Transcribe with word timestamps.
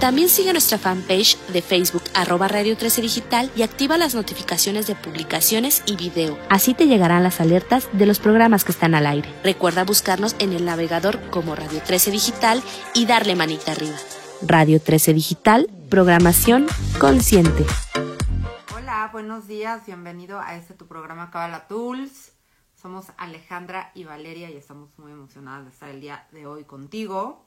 También 0.00 0.28
sigue 0.28 0.52
nuestra 0.52 0.76
fanpage 0.76 1.38
de 1.48 1.62
Facebook 1.62 2.02
arroba 2.12 2.48
Radio 2.48 2.76
13 2.76 3.00
Digital 3.00 3.50
y 3.56 3.62
activa 3.62 3.96
las 3.96 4.14
notificaciones 4.14 4.86
de 4.86 4.94
publicaciones 4.94 5.82
y 5.86 5.96
video. 5.96 6.38
Así 6.50 6.74
te 6.74 6.86
llegarán 6.86 7.22
las 7.22 7.40
alertas 7.40 7.88
de 7.92 8.04
los 8.04 8.18
programas 8.20 8.62
que 8.62 8.72
están 8.72 8.94
al 8.94 9.06
aire. 9.06 9.32
Recuerda 9.42 9.84
buscarnos 9.84 10.36
en 10.38 10.52
el 10.52 10.66
navegador 10.66 11.30
como 11.30 11.56
Radio 11.56 11.80
13 11.82 12.10
Digital 12.10 12.62
y 12.92 13.06
darle 13.06 13.36
manita 13.36 13.72
arriba. 13.72 13.96
Radio 14.42 14.82
13 14.82 15.14
Digital, 15.14 15.70
programación 15.88 16.66
consciente. 17.00 17.64
Hola, 18.76 19.08
buenos 19.12 19.48
días, 19.48 19.86
bienvenido 19.86 20.40
a 20.40 20.56
este 20.56 20.74
tu 20.74 20.86
programa 20.86 21.30
Cabala 21.30 21.68
Tools. 21.68 22.32
Somos 22.74 23.06
Alejandra 23.16 23.92
y 23.94 24.04
Valeria 24.04 24.50
y 24.50 24.58
estamos 24.58 24.90
muy 24.98 25.10
emocionadas 25.10 25.64
de 25.64 25.70
estar 25.70 25.88
el 25.88 26.02
día 26.02 26.26
de 26.32 26.46
hoy 26.46 26.64
contigo. 26.64 27.45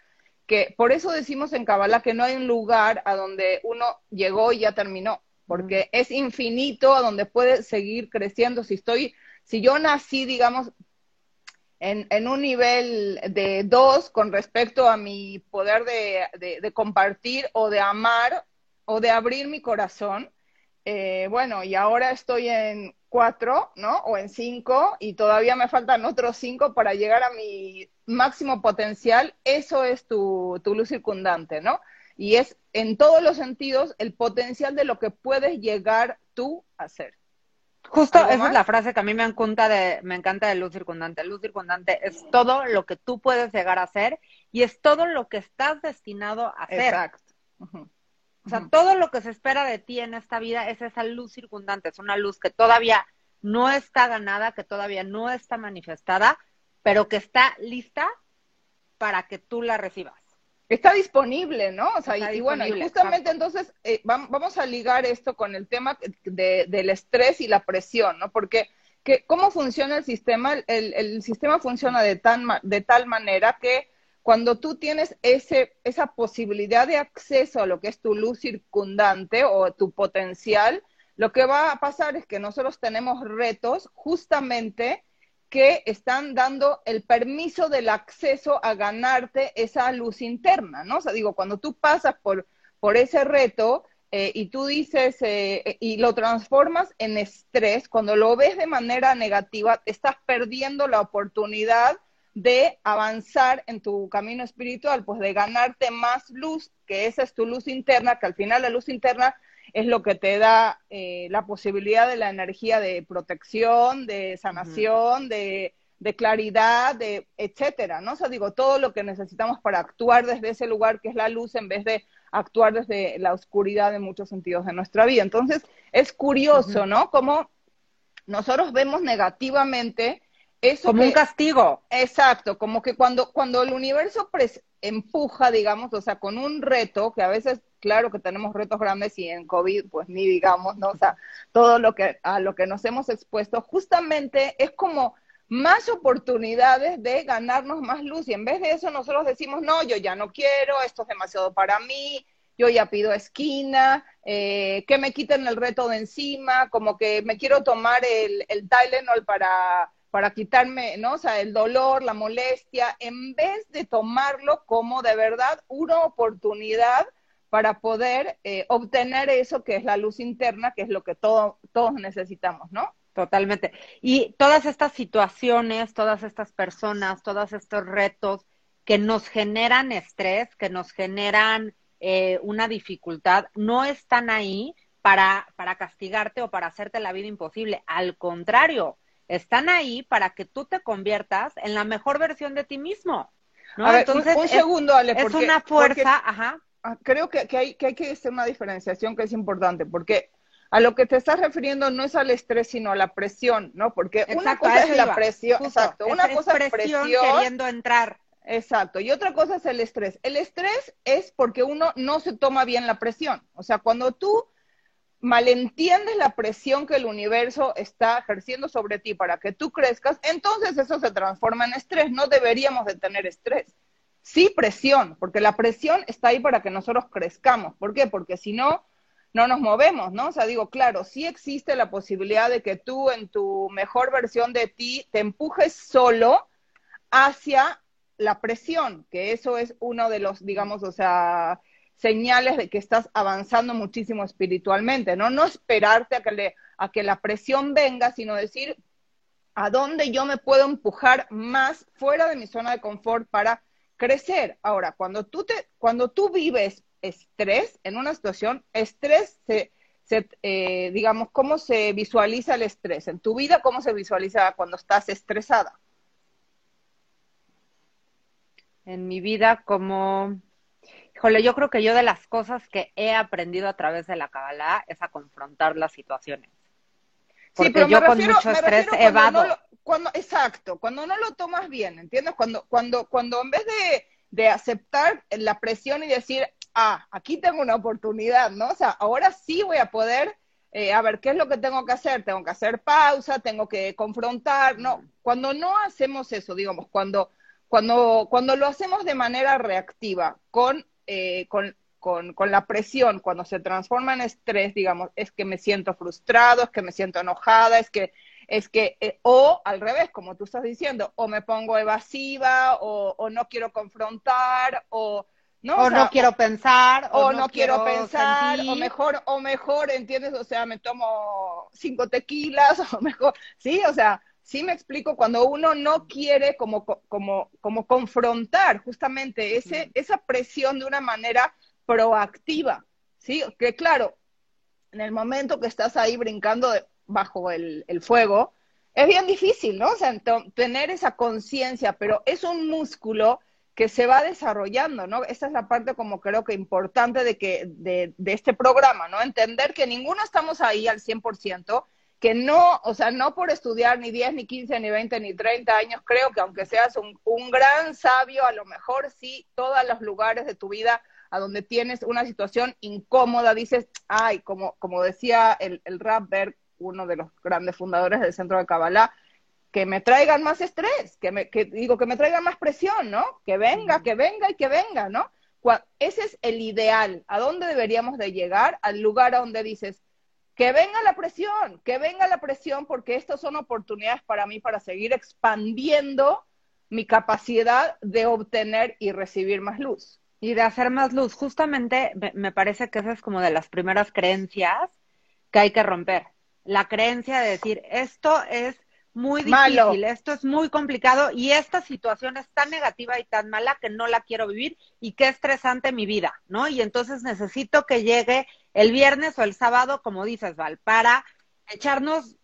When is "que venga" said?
373.47-374.03, 374.03-374.51, 374.55-375.09, 380.55-381.03, 381.85-382.27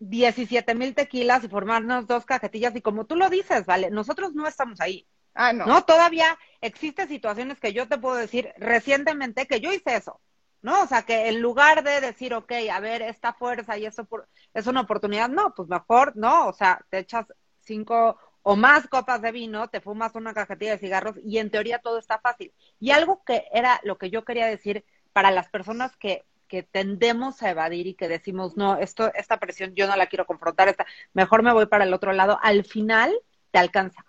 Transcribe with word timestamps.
17 0.00 0.74
mil 0.74 0.94
tequilas 0.94 1.42
y 1.44 1.48
formarnos 1.48 2.06
dos 2.06 2.26
cajetillas 2.26 2.76
y 2.76 2.82
como 2.82 3.06
tú 3.06 3.16
lo 3.16 3.30
dices, 3.30 3.64
¿vale? 3.64 3.90
Nosotros 3.90 4.34
no 4.34 4.46
estamos 4.46 4.78
ahí. 4.82 5.06
Ah, 5.32 5.54
no. 5.54 5.64
No, 5.64 5.84
todavía 5.84 6.38
existen 6.60 7.08
situaciones 7.08 7.58
que 7.58 7.72
yo 7.72 7.88
te 7.88 7.96
puedo 7.96 8.16
decir 8.16 8.52
recientemente 8.58 9.46
que 9.46 9.60
yo 9.60 9.72
hice 9.72 9.96
eso, 9.96 10.20
¿no? 10.62 10.82
O 10.82 10.86
sea, 10.86 11.02
que 11.02 11.28
en 11.28 11.40
lugar 11.40 11.82
de 11.84 12.00
decir, 12.00 12.34
ok, 12.34 12.52
a 12.72 12.80
ver, 12.80 13.02
esta 13.02 13.32
fuerza 13.32 13.78
y 13.78 13.86
eso 13.86 14.06
es 14.54 14.66
una 14.66 14.82
oportunidad, 14.82 15.28
no, 15.28 15.54
pues 15.54 15.68
mejor, 15.68 16.16
no, 16.16 16.48
o 16.48 16.52
sea, 16.52 16.84
te 16.90 16.98
echas 16.98 17.26
cinco 17.60 18.18
o 18.42 18.56
más 18.56 18.88
copas 18.88 19.22
de 19.22 19.32
vino, 19.32 19.68
te 19.68 19.80
fumas 19.80 20.14
una 20.14 20.34
cajetilla 20.34 20.72
de 20.72 20.78
cigarros 20.78 21.16
y 21.24 21.38
en 21.38 21.50
teoría 21.50 21.78
todo 21.78 21.98
está 21.98 22.18
fácil. 22.18 22.52
Y 22.78 22.90
algo 22.90 23.22
que 23.24 23.44
era 23.52 23.80
lo 23.84 23.98
que 23.98 24.10
yo 24.10 24.24
quería 24.24 24.46
decir 24.46 24.84
para 25.12 25.30
las 25.30 25.48
personas 25.48 25.96
que, 25.96 26.24
que 26.48 26.62
tendemos 26.62 27.42
a 27.42 27.50
evadir 27.50 27.86
y 27.86 27.94
que 27.94 28.08
decimos, 28.08 28.56
no, 28.56 28.76
esto, 28.76 29.12
esta 29.14 29.38
presión 29.38 29.74
yo 29.74 29.86
no 29.86 29.96
la 29.96 30.06
quiero 30.06 30.26
confrontar, 30.26 30.68
esta, 30.68 30.86
mejor 31.12 31.42
me 31.42 31.52
voy 31.52 31.66
para 31.66 31.84
el 31.84 31.94
otro 31.94 32.12
lado, 32.12 32.38
al 32.42 32.64
final 32.64 33.14
te 33.50 33.58
alcanza. 33.58 34.04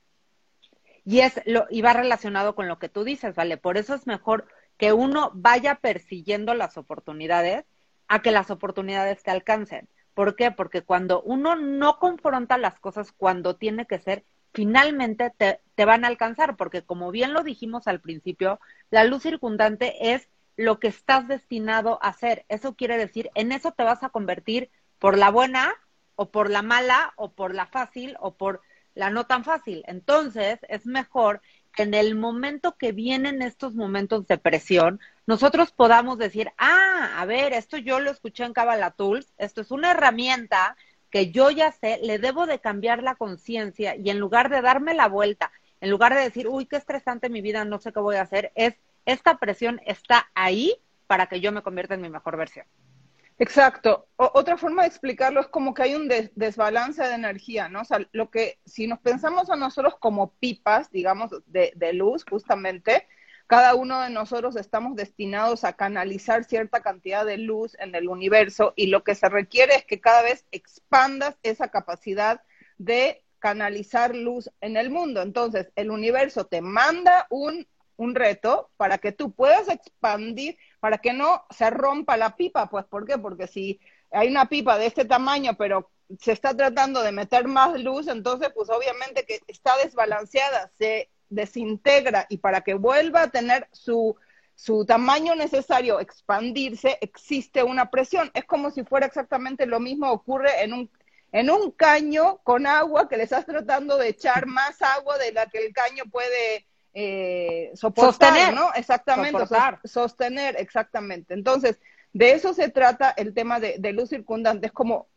Y 1.04 1.20
es 1.22 1.42
lo, 1.46 1.66
y 1.70 1.82
va 1.82 1.94
relacionado 1.94 2.56
con 2.56 2.68
lo 2.68 2.78
que 2.80 2.90
tú 2.90 3.04
dices, 3.04 3.36
¿vale? 3.36 3.58
Por 3.58 3.78
eso 3.78 3.96
es 3.96 4.06
mejor 4.06 4.48
que 4.82 4.94
uno 4.94 5.30
vaya 5.36 5.76
persiguiendo 5.76 6.56
las 6.56 6.76
oportunidades 6.76 7.66
a 8.08 8.24
que 8.24 8.32
las 8.32 8.50
oportunidades 8.50 9.22
te 9.22 9.30
alcancen. 9.30 9.88
¿Por 10.16 10.36
qué? 10.36 10.50
Porque 10.50 10.82
cuando 10.82 11.22
uno 11.22 11.56
no 11.56 12.00
confronta 12.00 12.58
las 12.58 12.80
cosas 12.80 13.12
cuando 13.12 13.58
tiene 13.58 13.86
que 13.86 14.00
ser, 14.00 14.26
finalmente 14.56 15.32
te, 15.38 15.86
van 15.86 16.04
a 16.04 16.08
alcanzar, 16.08 16.58
porque 16.58 16.82
como 16.82 17.12
bien 17.12 17.32
lo 17.32 17.44
dijimos 17.44 17.88
al 17.88 18.02
principio, 18.02 18.60
la 18.90 19.04
luz 19.04 19.22
circundante 19.22 20.16
es 20.16 20.30
lo 20.58 20.80
que 20.80 20.88
estás 20.88 21.28
destinado 21.28 22.00
a 22.02 22.08
hacer. 22.08 22.44
Eso 22.50 22.74
quiere 22.74 22.98
decir, 22.98 23.30
en 23.36 23.52
eso 23.52 23.74
te 23.74 23.84
vas 23.84 24.02
a 24.02 24.10
convertir 24.10 24.72
por 24.98 25.16
la 25.16 25.30
buena 25.30 25.76
o 26.16 26.32
por 26.32 26.50
la 26.50 26.64
mala 26.64 27.14
o 27.18 27.34
por 27.34 27.54
la 27.54 27.68
fácil 27.68 28.18
o 28.20 28.34
por 28.34 28.62
la 28.96 29.12
no 29.12 29.28
tan 29.28 29.44
fácil. 29.44 29.84
Entonces, 29.86 30.58
es 30.70 30.88
mejor 30.88 31.44
en 31.78 31.94
el 31.94 32.16
momento 32.16 32.78
que 32.78 32.92
vienen 32.92 33.42
estos 33.42 33.76
momentos 33.76 34.28
de 34.28 34.38
presión, 34.38 35.00
nosotros 35.26 35.72
podamos 35.72 36.18
decir, 36.18 36.52
ah, 36.58 37.16
a 37.18 37.26
ver, 37.26 37.54
esto 37.54 37.78
yo 37.78 38.00
lo 38.00 38.12
escuché 38.12 38.44
en 38.44 38.54
Kabbalah 38.54 38.92
Tools, 38.92 39.34
esto 39.38 39.62
es 39.62 39.72
una 39.72 39.92
herramienta 39.92 40.76
que 41.10 41.32
yo 41.32 41.52
ya 41.52 41.72
sé, 41.72 42.00
le 42.04 42.20
debo 42.20 42.46
de 42.46 42.60
cambiar 42.60 43.04
la 43.04 43.16
conciencia 43.16 43.96
y 43.96 44.10
en 44.10 44.20
lugar 44.20 44.50
de 44.50 44.62
darme 44.62 44.94
la 44.94 45.08
vuelta, 45.08 45.52
en 45.82 45.90
lugar 45.90 46.14
de 46.14 46.22
decir, 46.22 46.48
uy, 46.48 46.66
qué 46.66 46.78
estresante 46.78 47.30
mi 47.30 47.42
vida, 47.42 47.66
no 47.66 47.80
sé 47.80 47.92
qué 47.92 48.00
voy 48.00 48.16
a 48.16 48.22
hacer, 48.22 48.52
es 48.56 48.76
esta 49.06 49.38
presión 49.38 49.82
está 49.86 50.30
ahí 50.36 50.76
para 51.08 51.28
que 51.28 51.42
yo 51.42 51.52
me 51.52 51.64
convierta 51.64 51.96
en 51.96 52.02
mi 52.02 52.10
mejor 52.10 52.38
versión. 52.38 52.66
Exacto. 53.42 54.08
otra 54.18 54.56
forma 54.56 54.84
de 54.84 54.90
explicarlo 54.90 55.42
es 55.42 55.48
como 55.48 55.74
que 55.74 55.82
hay 55.82 55.96
un 55.96 56.08
desbalance 56.08 57.02
de 57.02 57.16
energía, 57.16 57.70
¿no? 57.70 57.82
O 57.82 57.86
sea, 57.86 58.08
lo 58.12 58.30
que, 58.30 58.60
si 58.68 58.86
nos 58.86 59.00
pensamos 59.00 59.50
a 59.50 59.56
nosotros 59.56 59.96
como 60.00 60.36
pipas, 60.36 60.92
digamos, 60.92 61.32
de, 61.48 61.74
de 61.76 61.94
luz, 61.94 62.24
justamente, 62.24 63.08
cada 63.48 63.74
uno 63.74 64.00
de 64.02 64.12
nosotros 64.12 64.56
estamos 64.58 64.96
destinados 64.96 65.64
a 65.64 65.74
canalizar 65.74 66.44
cierta 66.44 66.84
cantidad 66.84 67.26
de 67.26 67.40
luz 67.40 67.76
en 67.80 67.96
el 67.96 68.10
universo 68.10 68.74
y 68.76 68.88
lo 68.88 69.04
que 69.04 69.16
se 69.16 69.28
requiere 69.28 69.74
es 69.74 69.86
que 69.86 70.00
cada 70.00 70.22
vez 70.22 70.46
expandas 70.52 71.36
esa 71.42 71.70
capacidad 71.70 72.44
de 72.78 73.24
canalizar 73.40 74.16
luz 74.16 74.52
en 74.62 74.78
el 74.78 74.92
mundo. 74.92 75.24
Entonces, 75.24 75.72
el 75.76 75.90
universo 75.90 76.46
te 76.46 76.62
manda 76.62 77.26
un 77.32 77.68
un 78.02 78.16
reto 78.16 78.72
para 78.78 78.98
que 78.98 79.12
tú 79.12 79.32
puedas 79.32 79.70
expandir, 79.70 80.58
para 80.80 80.98
que 80.98 81.14
no 81.14 81.46
se 81.52 81.70
rompa 81.70 82.18
la 82.18 82.36
pipa, 82.36 82.68
pues 82.68 82.86
¿por 82.86 83.06
qué? 83.06 83.18
Porque 83.20 83.46
si 83.48 83.80
hay 84.10 84.28
una 84.28 84.50
pipa 84.50 84.78
de 84.78 84.88
este 84.88 85.06
tamaño, 85.06 85.56
pero 85.56 85.92
se 86.20 86.32
está 86.32 86.56
tratando 86.56 87.04
de 87.04 87.12
meter 87.12 87.48
más 87.48 87.80
luz, 87.80 88.08
entonces 88.08 88.50
pues 88.56 88.70
obviamente 88.70 89.24
que 89.26 89.40
está 89.48 89.78
desbalanceada, 89.78 90.72
se 90.78 91.10
desintegra 91.30 92.26
y 92.28 92.38
para 92.38 92.62
que 92.62 92.74
vuelva 92.74 93.24
a 93.24 93.30
tener 93.30 93.70
su, 93.72 94.16
su 94.56 94.84
tamaño 94.84 95.36
necesario 95.36 96.00
expandirse, 96.00 96.98
existe 97.02 97.64
una 97.64 97.92
presión. 97.92 98.32
Es 98.34 98.46
como 98.46 98.72
si 98.72 98.84
fuera 98.84 99.06
exactamente 99.06 99.68
lo 99.68 99.80
mismo 99.80 100.12
ocurre 100.12 100.64
en 100.64 100.74
un, 100.74 100.90
en 101.32 101.52
un 101.52 101.72
caño 101.72 102.40
con 102.44 102.66
agua 102.66 103.08
que 103.08 103.18
le 103.18 103.24
estás 103.24 103.46
tratando 103.46 103.98
de 103.98 104.10
echar 104.10 104.48
más 104.48 104.82
agua 104.82 105.20
de 105.20 105.32
la 105.32 105.46
que 105.46 105.60
el 105.60 105.72
caño 105.72 106.04
puede 106.12 106.66
eh, 106.94 107.72
soportar, 107.74 108.54
¿no? 108.54 108.74
Exactamente, 108.74 109.40
sostener, 109.86 110.56
exactamente. 110.60 111.34
Entonces, 111.34 111.80
de 112.14 112.34
eso 112.34 112.54
se 112.54 112.70
trata 112.70 113.12
el 113.12 113.34
tema 113.34 113.60
de, 113.60 113.80
luz 113.94 114.10
circundante, 114.10 114.68
es 114.68 114.74
como 114.74 115.08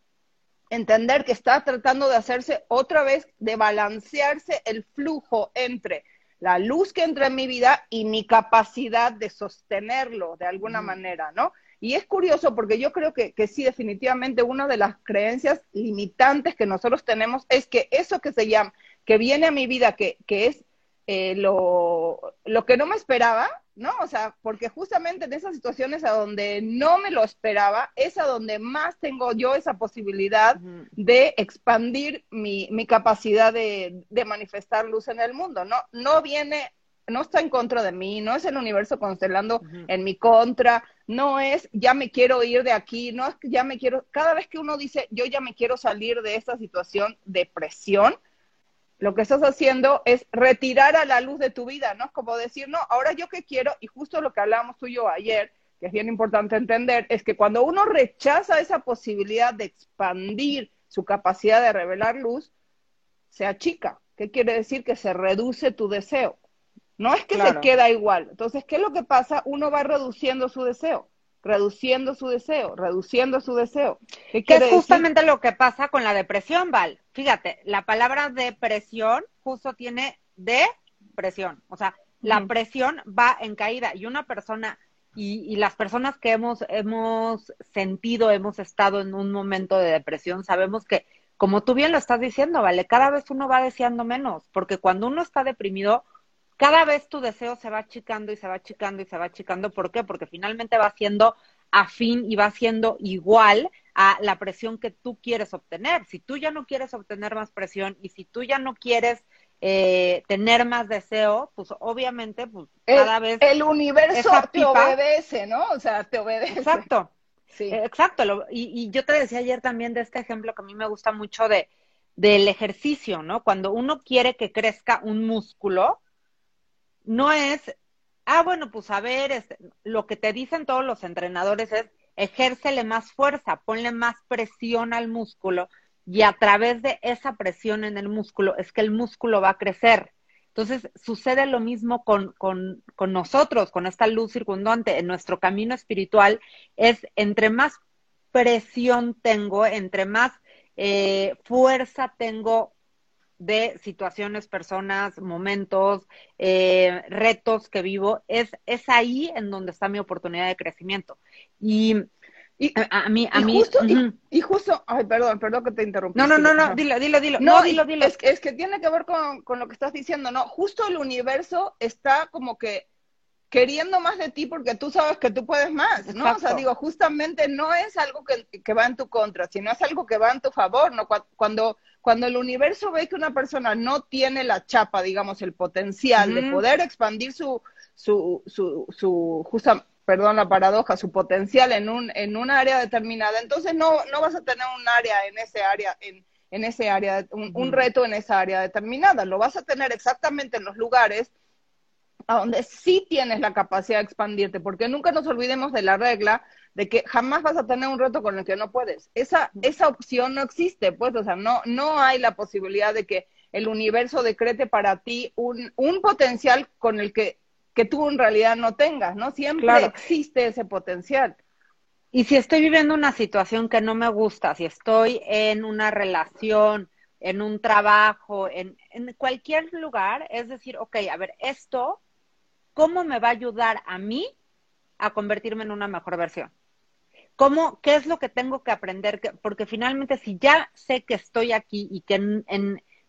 entender 0.70 1.24
que 1.24 1.32
está 1.32 1.64
tratando 1.64 2.08
de 2.08 2.16
hacerse 2.16 2.64
otra 2.68 3.02
vez, 3.02 3.26
de 3.38 3.56
balancearse 3.56 4.62
el 4.64 4.84
flujo 4.94 5.50
entre 5.54 6.04
la 6.40 6.58
luz 6.58 6.92
que 6.92 7.04
entra 7.04 7.26
en 7.26 7.34
mi 7.34 7.46
vida 7.46 7.86
y 7.90 8.04
mi 8.04 8.26
capacidad 8.26 9.12
de 9.12 9.30
sostenerlo 9.30 10.36
de 10.36 10.46
alguna 10.46 10.82
manera, 10.82 11.32
¿no? 11.32 11.52
Y 11.80 11.94
es 11.94 12.06
curioso 12.06 12.54
porque 12.54 12.78
yo 12.78 12.92
creo 12.92 13.12
que, 13.12 13.32
que, 13.32 13.46
sí, 13.46 13.64
definitivamente 13.64 14.42
una 14.42 14.66
de 14.66 14.76
las 14.76 14.96
creencias 15.02 15.60
limitantes 15.72 16.54
que 16.54 16.66
nosotros 16.66 17.04
tenemos 17.04 17.44
es 17.48 17.66
que 17.66 17.88
eso 17.90 18.20
que 18.20 18.32
se 18.32 18.46
llama, 18.46 18.72
que 19.04 19.18
viene 19.18 19.46
a 19.46 19.50
mi 19.50 19.66
vida, 19.66 19.92
que, 19.92 20.18
que 20.26 20.46
es 20.46 20.64
eh, 21.06 21.34
lo, 21.36 22.34
lo 22.44 22.64
que 22.64 22.76
no 22.76 22.86
me 22.86 22.96
esperaba, 22.96 23.48
¿no? 23.76 23.92
O 24.00 24.06
sea, 24.06 24.36
porque 24.42 24.68
justamente 24.68 25.24
en 25.24 25.32
esas 25.32 25.54
situaciones 25.54 26.04
a 26.04 26.12
donde 26.12 26.60
no 26.62 26.98
me 26.98 27.10
lo 27.10 27.24
esperaba, 27.24 27.92
es 27.96 28.18
a 28.18 28.26
donde 28.26 28.58
más 28.58 28.96
tengo 29.00 29.32
yo 29.32 29.54
esa 29.54 29.74
posibilidad 29.74 30.56
de 30.92 31.34
expandir 31.36 32.24
mi, 32.30 32.68
mi 32.70 32.86
capacidad 32.86 33.52
de, 33.52 34.04
de, 34.08 34.24
manifestar 34.24 34.86
luz 34.86 35.08
en 35.08 35.20
el 35.20 35.34
mundo, 35.34 35.64
¿no? 35.64 35.76
No 35.92 36.22
viene, 36.22 36.72
no 37.06 37.22
está 37.22 37.40
en 37.40 37.50
contra 37.50 37.82
de 37.82 37.92
mí, 37.92 38.20
no 38.20 38.34
es 38.34 38.44
el 38.44 38.56
universo 38.56 38.98
constelando 38.98 39.60
en 39.88 40.04
mi 40.04 40.16
contra, 40.16 40.84
no 41.06 41.40
es 41.40 41.68
ya 41.72 41.94
me 41.94 42.10
quiero 42.10 42.42
ir 42.42 42.62
de 42.62 42.72
aquí, 42.72 43.12
no 43.12 43.26
es 43.26 43.34
que 43.36 43.50
ya 43.50 43.64
me 43.64 43.78
quiero, 43.78 44.06
cada 44.10 44.34
vez 44.34 44.48
que 44.48 44.58
uno 44.58 44.76
dice 44.76 45.08
yo 45.10 45.24
ya 45.26 45.40
me 45.40 45.54
quiero 45.54 45.76
salir 45.76 46.22
de 46.22 46.36
esta 46.36 46.56
situación 46.56 47.18
de 47.24 47.50
presión, 47.52 48.16
lo 48.98 49.14
que 49.14 49.22
estás 49.22 49.42
haciendo 49.42 50.02
es 50.04 50.26
retirar 50.32 50.96
a 50.96 51.04
la 51.04 51.20
luz 51.20 51.38
de 51.38 51.50
tu 51.50 51.66
vida, 51.66 51.94
¿no? 51.94 52.06
Es 52.06 52.12
como 52.12 52.36
decir, 52.36 52.68
no, 52.68 52.78
ahora 52.88 53.12
yo 53.12 53.28
qué 53.28 53.44
quiero, 53.44 53.72
y 53.80 53.86
justo 53.86 54.20
lo 54.20 54.32
que 54.32 54.40
hablábamos 54.40 54.78
tú 54.78 54.86
y 54.86 54.94
yo 54.94 55.08
ayer, 55.08 55.52
que 55.80 55.86
es 55.86 55.92
bien 55.92 56.08
importante 56.08 56.56
entender, 56.56 57.06
es 57.08 57.22
que 57.22 57.36
cuando 57.36 57.64
uno 57.64 57.84
rechaza 57.84 58.60
esa 58.60 58.80
posibilidad 58.80 59.52
de 59.52 59.64
expandir 59.64 60.72
su 60.88 61.04
capacidad 61.04 61.60
de 61.60 61.72
revelar 61.72 62.16
luz, 62.16 62.52
se 63.30 63.46
achica. 63.46 64.00
¿Qué 64.16 64.30
quiere 64.30 64.54
decir? 64.54 64.84
Que 64.84 64.94
se 64.94 65.12
reduce 65.12 65.72
tu 65.72 65.88
deseo. 65.88 66.38
No 66.96 67.12
es 67.14 67.24
que 67.24 67.36
se 67.36 67.60
queda 67.60 67.90
igual. 67.90 68.28
Entonces, 68.30 68.64
¿qué 68.64 68.76
es 68.76 68.82
lo 68.82 68.92
que 68.92 69.02
pasa? 69.02 69.42
Uno 69.44 69.72
va 69.72 69.82
reduciendo 69.82 70.48
su 70.48 70.62
deseo 70.62 71.08
reduciendo 71.44 72.14
su 72.14 72.28
deseo, 72.28 72.74
reduciendo 72.74 73.40
su 73.40 73.54
deseo. 73.54 73.98
¿Qué 74.32 74.44
es 74.48 74.70
justamente 74.70 75.22
lo 75.24 75.40
que 75.40 75.52
pasa 75.52 75.88
con 75.88 76.02
la 76.02 76.14
depresión, 76.14 76.70
Val. 76.70 76.98
Fíjate, 77.14 77.60
la 77.64 77.86
palabra 77.86 78.28
depresión 78.28 79.24
justo 79.42 79.72
tiene 79.72 80.20
depresión, 80.36 81.62
o 81.68 81.76
sea, 81.76 81.94
la 82.20 82.44
presión 82.46 83.00
va 83.06 83.36
en 83.40 83.54
caída 83.54 83.94
y 83.94 84.06
una 84.06 84.26
persona 84.26 84.78
y, 85.14 85.44
y, 85.48 85.56
las 85.56 85.76
personas 85.76 86.18
que 86.18 86.32
hemos 86.32 86.64
hemos 86.68 87.52
sentido, 87.72 88.32
hemos 88.32 88.58
estado 88.58 89.00
en 89.00 89.14
un 89.14 89.30
momento 89.30 89.78
de 89.78 89.92
depresión, 89.92 90.42
sabemos 90.42 90.84
que 90.84 91.06
como 91.36 91.62
tú 91.62 91.74
bien 91.74 91.92
lo 91.92 91.98
estás 91.98 92.20
diciendo, 92.20 92.62
vale, 92.62 92.86
cada 92.86 93.10
vez 93.10 93.30
uno 93.30 93.48
va 93.48 93.62
deseando 93.62 94.04
menos, 94.04 94.48
porque 94.52 94.78
cuando 94.78 95.06
uno 95.06 95.22
está 95.22 95.44
deprimido, 95.44 96.04
cada 96.56 96.84
vez 96.84 97.08
tu 97.08 97.20
deseo 97.20 97.56
se 97.56 97.70
va 97.70 97.78
achicando 97.78 98.32
y 98.32 98.36
se 98.36 98.46
va 98.46 98.54
achicando 98.54 99.02
y 99.02 99.06
se 99.06 99.18
va 99.18 99.26
achicando. 99.26 99.70
¿Por 99.70 99.90
qué? 99.90 100.04
Porque 100.04 100.26
finalmente 100.26 100.78
va 100.78 100.94
siendo 100.96 101.36
afín 101.70 102.30
y 102.30 102.36
va 102.36 102.50
siendo 102.50 102.96
igual 103.00 103.70
a 103.94 104.18
la 104.20 104.38
presión 104.38 104.78
que 104.78 104.90
tú 104.90 105.18
quieres 105.22 105.54
obtener. 105.54 106.04
Si 106.06 106.18
tú 106.18 106.36
ya 106.36 106.50
no 106.50 106.66
quieres 106.66 106.94
obtener 106.94 107.34
más 107.34 107.50
presión 107.50 107.96
y 108.02 108.08
si 108.08 108.24
tú 108.24 108.42
ya 108.42 108.58
no 108.58 108.74
quieres 108.74 109.24
eh, 109.60 110.22
tener 110.26 110.66
más 110.66 110.88
deseo, 110.88 111.52
pues 111.54 111.68
obviamente, 111.78 112.46
pues 112.46 112.68
cada 112.84 113.18
vez... 113.20 113.38
El 113.40 113.62
universo 113.62 114.30
te 114.52 114.64
obedece, 114.64 115.46
¿no? 115.46 115.64
O 115.70 115.80
sea, 115.80 116.04
te 116.04 116.18
obedece. 116.18 116.58
Exacto. 116.58 117.10
Sí. 117.48 117.72
Exacto. 117.72 118.46
y, 118.50 118.72
y, 118.74 118.90
yo 118.90 119.04
te 119.04 119.12
decía 119.12 119.38
ayer 119.38 119.60
también 119.60 119.94
de 119.94 120.00
este 120.00 120.18
ejemplo 120.18 120.54
que 120.54 120.62
a 120.62 120.64
mí 120.64 120.74
me 120.74 120.88
gusta 120.88 121.12
mucho 121.12 121.48
de 121.48 121.68
del 122.16 122.48
ejercicio, 122.48 123.22
¿no? 123.22 123.42
Cuando 123.42 123.72
uno 123.72 124.00
quiere 124.00 124.36
que 124.36 124.52
crezca 124.52 125.00
un 125.02 125.26
músculo, 125.26 126.00
no 127.04 127.32
es, 127.32 127.76
ah, 128.24 128.42
bueno, 128.42 128.70
pues 128.70 128.90
a 128.90 129.00
ver, 129.00 129.32
este, 129.32 129.58
lo 129.82 130.06
que 130.06 130.16
te 130.16 130.32
dicen 130.32 130.66
todos 130.66 130.84
los 130.84 131.02
entrenadores 131.04 131.72
es, 131.72 131.86
ejércele 132.16 132.84
más 132.84 133.12
fuerza, 133.12 133.62
ponle 133.64 133.92
más 133.92 134.16
presión 134.28 134.92
al 134.94 135.08
músculo 135.08 135.68
y 136.06 136.22
a 136.22 136.32
través 136.32 136.82
de 136.82 136.98
esa 137.02 137.34
presión 137.34 137.84
en 137.84 137.96
el 137.96 138.08
músculo 138.08 138.56
es 138.56 138.72
que 138.72 138.80
el 138.80 138.90
músculo 138.90 139.40
va 139.40 139.50
a 139.50 139.58
crecer. 139.58 140.12
Entonces, 140.48 140.88
sucede 140.94 141.46
lo 141.46 141.58
mismo 141.58 142.04
con, 142.04 142.32
con, 142.38 142.84
con 142.94 143.12
nosotros, 143.12 143.72
con 143.72 143.86
esta 143.86 144.06
luz 144.06 144.32
circundante 144.32 144.98
en 144.98 145.06
nuestro 145.06 145.40
camino 145.40 145.74
espiritual, 145.74 146.40
es 146.76 147.06
entre 147.16 147.50
más 147.50 147.74
presión 148.30 149.14
tengo, 149.20 149.66
entre 149.66 150.06
más 150.06 150.32
eh, 150.76 151.36
fuerza 151.44 152.14
tengo 152.18 152.73
de 153.38 153.78
situaciones, 153.82 154.48
personas, 154.48 155.20
momentos, 155.20 156.06
eh, 156.38 157.02
retos 157.08 157.68
que 157.68 157.82
vivo, 157.82 158.22
es, 158.28 158.50
es 158.66 158.88
ahí 158.88 159.32
en 159.34 159.50
donde 159.50 159.72
está 159.72 159.88
mi 159.88 159.98
oportunidad 159.98 160.46
de 160.48 160.56
crecimiento. 160.56 161.18
Y, 161.60 161.96
y 162.58 162.72
a, 162.90 163.08
mí, 163.08 163.28
a 163.30 163.40
mí. 163.40 163.58
Justo, 163.58 163.80
y, 164.30 164.40
justo, 164.40 164.84
ay, 164.86 165.04
perdón, 165.04 165.38
perdón 165.38 165.64
que 165.64 165.72
te 165.72 165.82
interrumpí. 165.82 166.18
No, 166.18 166.26
no, 166.26 166.38
no, 166.38 166.54
no, 166.54 166.74
dilo, 166.74 166.98
dilo, 167.00 167.20
dilo. 167.20 167.38
No, 167.40 167.62
dilo, 167.62 167.84
dilo. 167.84 168.06
Es, 168.06 168.16
es 168.22 168.40
que 168.40 168.52
tiene 168.52 168.80
que 168.80 168.88
ver 168.90 169.04
con, 169.04 169.42
con 169.42 169.58
lo 169.58 169.66
que 169.66 169.74
estás 169.74 169.92
diciendo, 169.92 170.30
¿no? 170.30 170.46
Justo 170.48 170.86
el 170.86 170.96
universo 170.96 171.76
está 171.80 172.28
como 172.30 172.56
que 172.56 172.86
queriendo 173.54 174.00
más 174.00 174.18
de 174.18 174.30
ti 174.30 174.46
porque 174.46 174.74
tú 174.74 174.90
sabes 174.90 175.16
que 175.18 175.30
tú 175.30 175.46
puedes 175.46 175.70
más, 175.70 176.12
¿no? 176.12 176.28
O 176.32 176.38
sea, 176.40 176.54
digo, 176.54 176.74
justamente 176.74 177.46
no 177.46 177.72
es 177.72 177.96
algo 177.96 178.24
que, 178.24 178.74
va 178.74 178.86
en 178.86 178.96
tu 178.96 179.08
contra, 179.08 179.46
sino 179.46 179.70
es 179.70 179.80
algo 179.80 180.06
que 180.06 180.18
va 180.18 180.32
en 180.32 180.40
tu 180.40 180.50
favor, 180.50 180.92
¿no? 180.92 181.06
Cuando, 181.36 181.78
cuando 182.00 182.26
el 182.26 182.36
universo 182.36 182.90
ve 182.90 183.06
que 183.06 183.14
una 183.14 183.32
persona 183.32 183.76
no 183.76 184.00
tiene 184.00 184.42
la 184.42 184.66
chapa, 184.66 185.02
digamos, 185.02 185.40
el 185.40 185.52
potencial 185.52 186.34
de 186.34 186.50
poder 186.50 186.80
expandir 186.80 187.32
su, 187.32 187.62
su, 187.94 188.42
su, 188.44 188.86
su 188.88 189.46
justa, 189.48 189.86
perdón 190.04 190.34
la 190.34 190.48
paradoja, 190.48 190.96
su 190.96 191.12
potencial 191.12 191.70
en 191.70 191.88
un, 191.88 192.10
en 192.16 192.36
un 192.36 192.50
área 192.50 192.80
determinada, 192.80 193.38
entonces 193.38 193.72
no, 193.72 194.04
no 194.10 194.20
vas 194.20 194.34
a 194.34 194.42
tener 194.42 194.66
un 194.76 194.88
área 194.88 195.28
en 195.28 195.38
ese 195.38 195.62
área, 195.62 195.96
en, 196.00 196.26
en 196.50 196.64
ese 196.64 196.90
área, 196.90 197.24
un, 197.30 197.52
un 197.54 197.70
reto 197.70 198.04
en 198.04 198.14
esa 198.14 198.40
área 198.40 198.62
determinada, 198.62 199.24
lo 199.24 199.38
vas 199.38 199.54
a 199.56 199.62
tener 199.62 199.92
exactamente 199.92 200.56
en 200.56 200.64
los 200.64 200.76
lugares 200.76 201.30
a 202.26 202.38
donde 202.38 202.62
sí 202.62 203.06
tienes 203.08 203.40
la 203.40 203.52
capacidad 203.52 203.98
de 203.98 204.04
expandirte, 204.04 204.60
porque 204.60 204.88
nunca 204.88 205.12
nos 205.12 205.26
olvidemos 205.26 205.72
de 205.72 205.82
la 205.82 205.96
regla 205.96 206.42
de 206.74 206.88
que 206.88 207.04
jamás 207.06 207.42
vas 207.42 207.56
a 207.56 207.66
tener 207.66 207.88
un 207.88 207.98
reto 207.98 208.22
con 208.22 208.38
el 208.38 208.44
que 208.44 208.56
no 208.56 208.70
puedes. 208.72 209.10
Esa, 209.14 209.50
esa 209.62 209.88
opción 209.88 210.34
no 210.34 210.42
existe, 210.42 210.92
pues, 210.92 211.14
o 211.14 211.22
sea, 211.22 211.36
no, 211.36 211.62
no 211.64 212.00
hay 212.00 212.18
la 212.18 212.34
posibilidad 212.34 212.92
de 212.92 213.06
que 213.06 213.28
el 213.52 213.68
universo 213.68 214.22
decrete 214.22 214.66
para 214.66 214.98
ti 214.98 215.32
un, 215.36 215.72
un 215.76 216.00
potencial 216.00 216.68
con 216.78 216.98
el 216.98 217.12
que, 217.12 217.38
que 217.74 217.84
tú 217.84 218.08
en 218.08 218.18
realidad 218.18 218.56
no 218.56 218.74
tengas, 218.74 219.14
¿no? 219.14 219.30
Siempre 219.30 219.84
existe 219.84 220.46
ese 220.46 220.64
potencial. 220.64 221.36
Y 222.10 222.24
si 222.24 222.36
estoy 222.36 222.60
viviendo 222.60 222.94
una 222.94 223.12
situación 223.12 223.68
que 223.68 223.80
no 223.80 223.94
me 223.94 224.08
gusta, 224.08 224.54
si 224.54 224.64
estoy 224.64 225.20
en 225.24 225.64
una 225.64 225.90
relación, 225.90 226.88
en 227.20 227.42
un 227.42 227.60
trabajo, 227.60 228.48
en, 228.48 228.76
en 228.90 229.14
cualquier 229.14 229.72
lugar, 229.72 230.26
es 230.30 230.48
decir, 230.48 230.76
ok, 230.76 230.96
a 231.10 231.16
ver, 231.16 231.34
esto 231.38 232.00
¿cómo 232.74 233.04
me 233.04 233.18
va 233.20 233.28
a 233.28 233.32
ayudar 233.32 233.82
a 233.86 233.98
mí 233.98 234.26
a 234.98 235.14
convertirme 235.14 235.64
en 235.64 235.70
una 235.70 235.88
mejor 235.88 236.16
versión? 236.16 236.52
¿Cómo, 237.36 237.80
qué 237.80 237.96
es 237.96 238.06
lo 238.06 238.18
que 238.18 238.28
tengo 238.28 238.62
que 238.62 238.70
aprender? 238.70 239.20
Porque 239.42 239.66
finalmente 239.66 240.18
si 240.18 240.38
ya 240.38 240.70
sé 240.74 241.02
que 241.02 241.14
estoy 241.14 241.52
aquí 241.52 241.88
y 241.90 242.02
que 242.02 242.18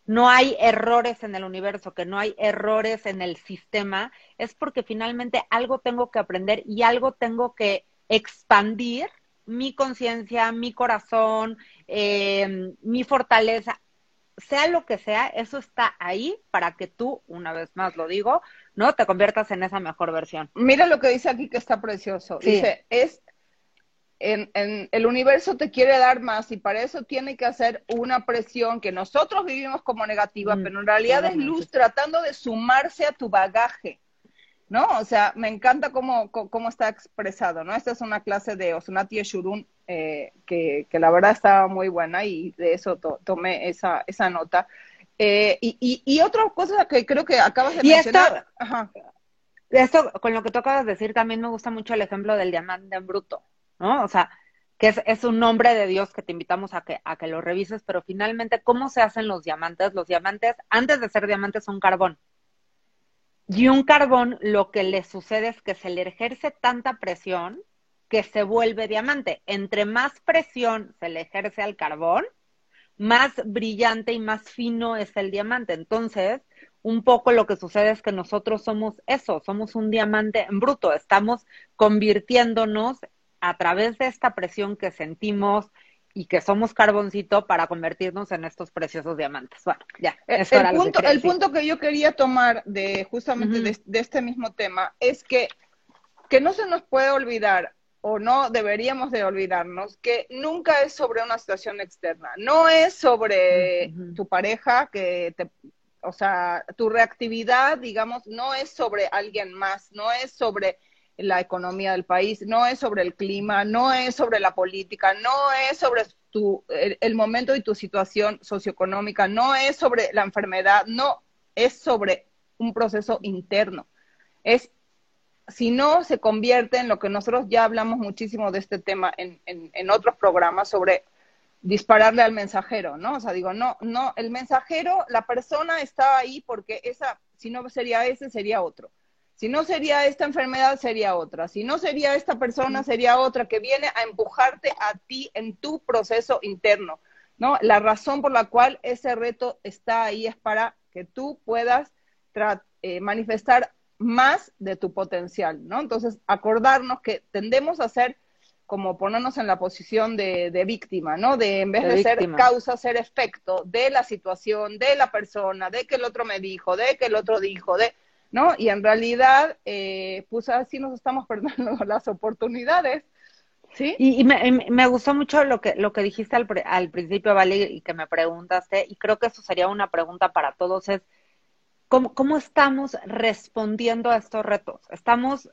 no 0.05 0.29
hay 0.29 0.55
errores 0.59 1.23
en 1.23 1.35
el 1.35 1.43
universo, 1.43 1.93
que 1.93 2.05
no 2.05 2.17
hay 2.17 2.35
errores 2.37 3.05
en 3.05 3.21
el 3.21 3.37
sistema, 3.37 4.11
es 4.37 4.55
porque 4.55 4.83
finalmente 4.83 5.43
algo 5.49 5.79
tengo 5.79 6.09
que 6.09 6.19
aprender 6.19 6.63
y 6.65 6.81
algo 6.81 7.11
tengo 7.11 7.53
que 7.53 7.85
expandir 8.09 9.07
mi 9.45 9.75
conciencia, 9.75 10.51
mi 10.51 10.73
corazón, 10.73 11.57
eh, 11.87 12.73
mi 12.81 13.03
fortaleza, 13.03 13.79
sea 14.37 14.67
lo 14.67 14.85
que 14.85 14.97
sea, 14.97 15.27
eso 15.27 15.57
está 15.57 15.95
ahí 15.99 16.37
para 16.51 16.75
que 16.75 16.87
tú, 16.87 17.21
una 17.27 17.53
vez 17.53 17.71
más 17.75 17.95
lo 17.95 18.07
digo, 18.07 18.41
¿no? 18.73 18.93
Te 18.93 19.05
conviertas 19.05 19.51
en 19.51 19.63
esa 19.63 19.79
mejor 19.79 20.11
versión. 20.11 20.49
Mira 20.53 20.85
lo 20.87 20.99
que 20.99 21.09
dice 21.09 21.29
aquí 21.29 21.49
que 21.49 21.57
está 21.57 21.79
precioso. 21.81 22.39
Dice, 22.39 22.85
es 22.89 23.21
en, 24.19 24.49
en, 24.53 24.89
el 24.91 25.05
universo 25.05 25.57
te 25.57 25.71
quiere 25.71 25.97
dar 25.97 26.21
más 26.21 26.51
y 26.51 26.57
para 26.57 26.81
eso 26.81 27.03
tiene 27.03 27.35
que 27.35 27.45
hacer 27.45 27.83
una 27.87 28.25
presión 28.25 28.79
que 28.79 28.91
nosotros 28.91 29.45
vivimos 29.45 29.81
como 29.81 30.05
negativa, 30.07 30.55
mm, 30.55 30.63
pero 30.63 30.79
en 30.79 30.87
realidad 30.87 31.25
es 31.25 31.35
luz 31.35 31.69
tratando 31.69 32.21
de 32.21 32.33
sumarse 32.33 33.05
a 33.05 33.11
tu 33.11 33.29
bagaje. 33.29 33.99
¿No? 34.67 34.87
O 34.99 35.05
sea, 35.05 35.31
me 35.35 35.47
encanta 35.47 35.91
cómo, 35.91 36.31
cómo 36.31 36.69
está 36.69 36.89
expresado, 36.89 37.63
¿no? 37.63 37.75
Esta 37.75 37.91
es 37.91 38.01
una 38.01 38.21
clase 38.21 38.55
de 38.55 38.73
Osunati 38.73 39.21
Shurun 39.21 39.67
eh, 39.87 40.33
que, 40.47 40.87
que, 40.89 40.99
la 40.99 41.11
verdad 41.11 41.31
estaba 41.31 41.67
muy 41.67 41.87
buena 41.87 42.25
y 42.25 42.49
de 42.57 42.73
eso 42.73 42.97
tomé 42.97 43.69
esa, 43.69 44.03
esa 44.07 44.29
nota. 44.31 44.67
Eh, 45.17 45.57
y, 45.61 46.01
y, 46.03 46.21
otra 46.21 46.49
cosa 46.49 46.87
que 46.87 47.05
creo 47.05 47.23
que 47.23 47.39
acabas 47.39 47.75
de 47.75 47.83
mencionar. 47.83 48.47
Esto, 49.69 50.11
con 50.21 50.33
lo 50.33 50.43
que 50.43 50.51
tú 50.51 50.59
acabas 50.59 50.85
de 50.85 50.91
decir, 50.93 51.13
también 51.13 51.41
me 51.41 51.47
gusta 51.47 51.69
mucho 51.69 51.93
el 51.93 52.01
ejemplo 52.01 52.35
del 52.35 52.51
diamante 52.51 52.95
en 52.95 53.07
bruto, 53.07 53.43
¿no? 53.79 54.03
O 54.03 54.07
sea, 54.07 54.29
que 54.77 54.87
es, 54.89 55.01
es, 55.05 55.23
un 55.23 55.39
nombre 55.39 55.73
de 55.73 55.87
Dios 55.87 56.11
que 56.11 56.21
te 56.21 56.31
invitamos 56.31 56.73
a 56.73 56.81
que, 56.81 56.99
a 57.03 57.15
que 57.15 57.27
lo 57.27 57.41
revises, 57.41 57.83
pero 57.83 58.01
finalmente, 58.01 58.61
¿cómo 58.61 58.89
se 58.89 59.01
hacen 59.01 59.27
los 59.27 59.43
diamantes? 59.43 59.93
Los 59.93 60.07
diamantes, 60.07 60.55
antes 60.69 60.99
de 60.99 61.09
ser 61.09 61.27
diamantes, 61.27 61.63
son 61.63 61.79
carbón. 61.79 62.17
Y 63.47 63.67
un 63.67 63.83
carbón, 63.83 64.37
lo 64.41 64.71
que 64.71 64.83
le 64.83 65.03
sucede 65.03 65.49
es 65.49 65.61
que 65.61 65.75
se 65.75 65.89
le 65.89 66.01
ejerce 66.01 66.51
tanta 66.51 66.97
presión 66.99 67.61
que 68.09 68.23
se 68.23 68.43
vuelve 68.43 68.87
diamante. 68.87 69.41
Entre 69.45 69.85
más 69.85 70.19
presión 70.21 70.95
se 70.99 71.09
le 71.09 71.21
ejerce 71.21 71.61
al 71.61 71.75
carbón, 71.75 72.25
más 72.97 73.33
brillante 73.45 74.13
y 74.13 74.19
más 74.19 74.49
fino 74.49 74.95
es 74.97 75.15
el 75.15 75.31
diamante. 75.31 75.73
Entonces, 75.73 76.41
un 76.81 77.03
poco 77.03 77.31
lo 77.31 77.45
que 77.45 77.55
sucede 77.55 77.91
es 77.91 78.01
que 78.01 78.11
nosotros 78.11 78.63
somos 78.63 78.95
eso, 79.05 79.41
somos 79.45 79.75
un 79.75 79.91
diamante 79.91 80.45
en 80.49 80.59
bruto, 80.59 80.93
estamos 80.93 81.45
convirtiéndonos 81.75 82.97
a 83.41 83.57
través 83.57 83.97
de 83.97 84.07
esta 84.07 84.33
presión 84.33 84.77
que 84.77 84.91
sentimos 84.91 85.71
y 86.17 86.27
que 86.27 86.39
somos 86.39 86.73
carboncito 86.73 87.45
para 87.45 87.67
convertirnos 87.67 88.31
en 88.31 88.45
estos 88.45 88.71
preciosos 88.71 89.17
diamantes. 89.17 89.61
Bueno, 89.65 89.81
ya. 89.99 90.17
Eh, 90.27 90.45
el, 90.49 90.75
punto, 90.75 90.99
el 91.01 91.21
punto 91.21 91.51
que 91.51 91.67
yo 91.67 91.77
quería 91.77 92.13
tomar 92.13 92.63
de 92.65 93.05
justamente 93.11 93.59
de, 93.59 93.99
este 93.99 94.21
mismo 94.21 94.53
tema 94.53 94.95
es 95.01 95.25
que, 95.25 95.49
que 96.29 96.39
no 96.39 96.53
se 96.53 96.65
nos 96.67 96.83
puede 96.83 97.11
olvidar 97.11 97.73
o 97.99 98.17
no 98.17 98.49
deberíamos 98.49 99.11
de 99.11 99.25
olvidarnos 99.25 99.97
que 99.97 100.25
nunca 100.29 100.83
es 100.83 100.93
sobre 100.93 101.21
una 101.21 101.37
situación 101.37 101.81
externa, 101.81 102.29
no 102.37 102.69
es 102.69 102.93
sobre 102.93 103.93
tu 104.15 104.25
pareja 104.25 104.87
que 104.93 105.33
te, 105.35 105.49
o 105.99 106.13
sea, 106.13 106.63
tu 106.77 106.87
reactividad, 106.87 107.77
digamos, 107.77 108.25
no 108.25 108.53
es 108.53 108.69
sobre 108.69 109.07
alguien 109.07 109.53
más, 109.53 109.91
no 109.91 110.09
es 110.13 110.31
sobre 110.31 110.77
la 111.17 111.39
economía 111.39 111.93
del 111.93 112.03
país, 112.03 112.41
no 112.45 112.65
es 112.65 112.79
sobre 112.79 113.01
el 113.01 113.15
clima, 113.15 113.63
no 113.63 113.93
es 113.93 114.15
sobre 114.15 114.39
la 114.39 114.53
política, 114.53 115.13
no 115.13 115.31
es 115.69 115.77
sobre 115.77 116.03
tu, 116.29 116.63
el, 116.67 117.15
momento 117.15 117.55
y 117.55 117.61
tu 117.61 117.73
situación 117.75 118.39
socioeconómica, 118.41 119.27
no 119.27 119.55
es 119.55 119.77
sobre 119.77 120.09
la 120.13 120.23
enfermedad, 120.23 120.85
no, 120.87 121.23
es 121.55 121.79
sobre 121.79 122.27
un 122.57 122.73
proceso 122.73 123.19
interno. 123.21 123.87
Es 124.43 124.71
si 125.47 125.71
no 125.71 126.03
se 126.03 126.19
convierte 126.19 126.77
en 126.77 126.87
lo 126.87 126.99
que 126.99 127.09
nosotros 127.09 127.45
ya 127.47 127.63
hablamos 127.63 127.99
muchísimo 127.99 128.51
de 128.51 128.59
este 128.59 128.79
tema 128.79 129.13
en, 129.15 129.39
en, 129.45 129.89
otros 129.91 130.15
programas 130.15 130.69
sobre 130.69 131.03
dispararle 131.61 132.23
al 132.23 132.31
mensajero, 132.31 132.97
¿no? 132.97 133.15
O 133.15 133.19
sea, 133.19 133.31
digo, 133.31 133.53
no, 133.53 133.77
no, 133.81 134.13
el 134.15 134.31
mensajero, 134.31 135.05
la 135.07 135.25
persona 135.25 135.81
está 135.81 136.17
ahí 136.17 136.41
porque 136.41 136.81
esa, 136.83 137.19
si 137.37 137.49
no 137.49 137.67
sería 137.69 138.05
ese, 138.07 138.29
sería 138.29 138.63
otro. 138.63 138.89
Si 139.35 139.49
no 139.49 139.65
sería 139.65 140.05
esta 140.05 140.25
enfermedad, 140.25 140.79
sería 140.79 141.15
otra. 141.15 141.47
Si 141.47 141.63
no 141.63 141.77
sería 141.77 142.15
esta 142.15 142.39
persona, 142.39 142.83
sería 142.83 143.19
otra 143.19 143.47
que 143.47 143.59
viene 143.59 143.87
a 143.93 144.03
empujarte 144.03 144.71
a 144.71 144.97
ti 145.07 145.29
en 145.33 145.57
tu 145.57 145.79
proceso 145.79 146.39
interno, 146.41 146.99
¿no? 147.37 147.57
La 147.61 147.79
razón 147.79 148.21
por 148.21 148.31
la 148.31 148.45
cual 148.45 148.79
ese 148.81 149.13
reto 149.13 149.59
está 149.63 150.05
ahí 150.05 150.25
es 150.25 150.37
para 150.37 150.77
que 150.91 151.03
tú 151.03 151.39
puedas 151.43 151.91
eh, 152.81 153.01
manifestar 153.01 153.73
más 153.97 154.53
de 154.57 154.77
tu 154.77 154.93
potencial, 154.93 155.67
¿no? 155.67 155.81
Entonces, 155.81 156.17
acordarnos 156.27 157.01
que 157.01 157.23
tendemos 157.31 157.81
a 157.81 157.89
ser 157.89 158.17
como 158.65 158.97
ponernos 158.97 159.37
en 159.37 159.47
la 159.47 159.59
posición 159.59 160.17
de, 160.17 160.63
víctima, 160.65 161.17
¿no? 161.17 161.37
De 161.37 161.61
en 161.61 161.71
vez 161.71 161.83
de, 161.83 162.01
ser 162.01 162.31
causa, 162.35 162.77
ser 162.77 162.97
efecto 162.97 163.63
de 163.65 163.89
la 163.89 164.03
situación, 164.03 164.79
de 164.79 164.95
la 164.95 165.11
persona, 165.11 165.69
de 165.69 165.85
que 165.85 165.95
el 165.95 166.03
otro 166.03 166.25
me 166.25 166.39
dijo, 166.39 166.75
de 166.75 166.97
que 166.97 167.05
el 167.05 167.15
otro 167.15 167.39
dijo, 167.39 167.77
de, 167.77 167.93
¿no? 168.35 168.53
Y 168.57 168.67
en 168.67 168.83
realidad, 168.83 169.57
eh, 169.63 170.25
pues 170.29 170.49
así 170.49 170.77
nos 170.77 170.93
estamos 170.93 171.25
perdiendo 171.27 171.77
las 171.85 172.07
oportunidades. 172.09 173.05
¿Sí? 173.73 173.95
Y, 173.97 174.23
me, 174.23 174.87
gustó 174.87 175.13
mucho 175.13 175.43
lo 175.43 175.59
que, 175.59 175.75
lo 175.75 175.91
que 175.91 176.01
dijiste 176.01 176.35
al, 176.35 176.47
al 176.65 176.91
principio, 176.91 177.33
Vale, 177.33 177.57
y 177.57 177.81
que 177.81 177.93
me 177.93 178.07
preguntaste, 178.07 178.85
y 178.87 178.95
creo 178.95 179.19
que 179.19 179.27
eso 179.27 179.41
sería 179.41 179.67
una 179.67 179.89
pregunta 179.89 180.31
para 180.31 180.53
todos, 180.53 180.87
es 180.87 181.01
¿cómo, 181.89 182.13
cómo 182.13 182.37
estamos 182.37 182.97
respondiendo 183.05 184.11
a 184.11 184.17
estos 184.17 184.45
retos? 184.45 184.81
¿Estamos 184.91 185.49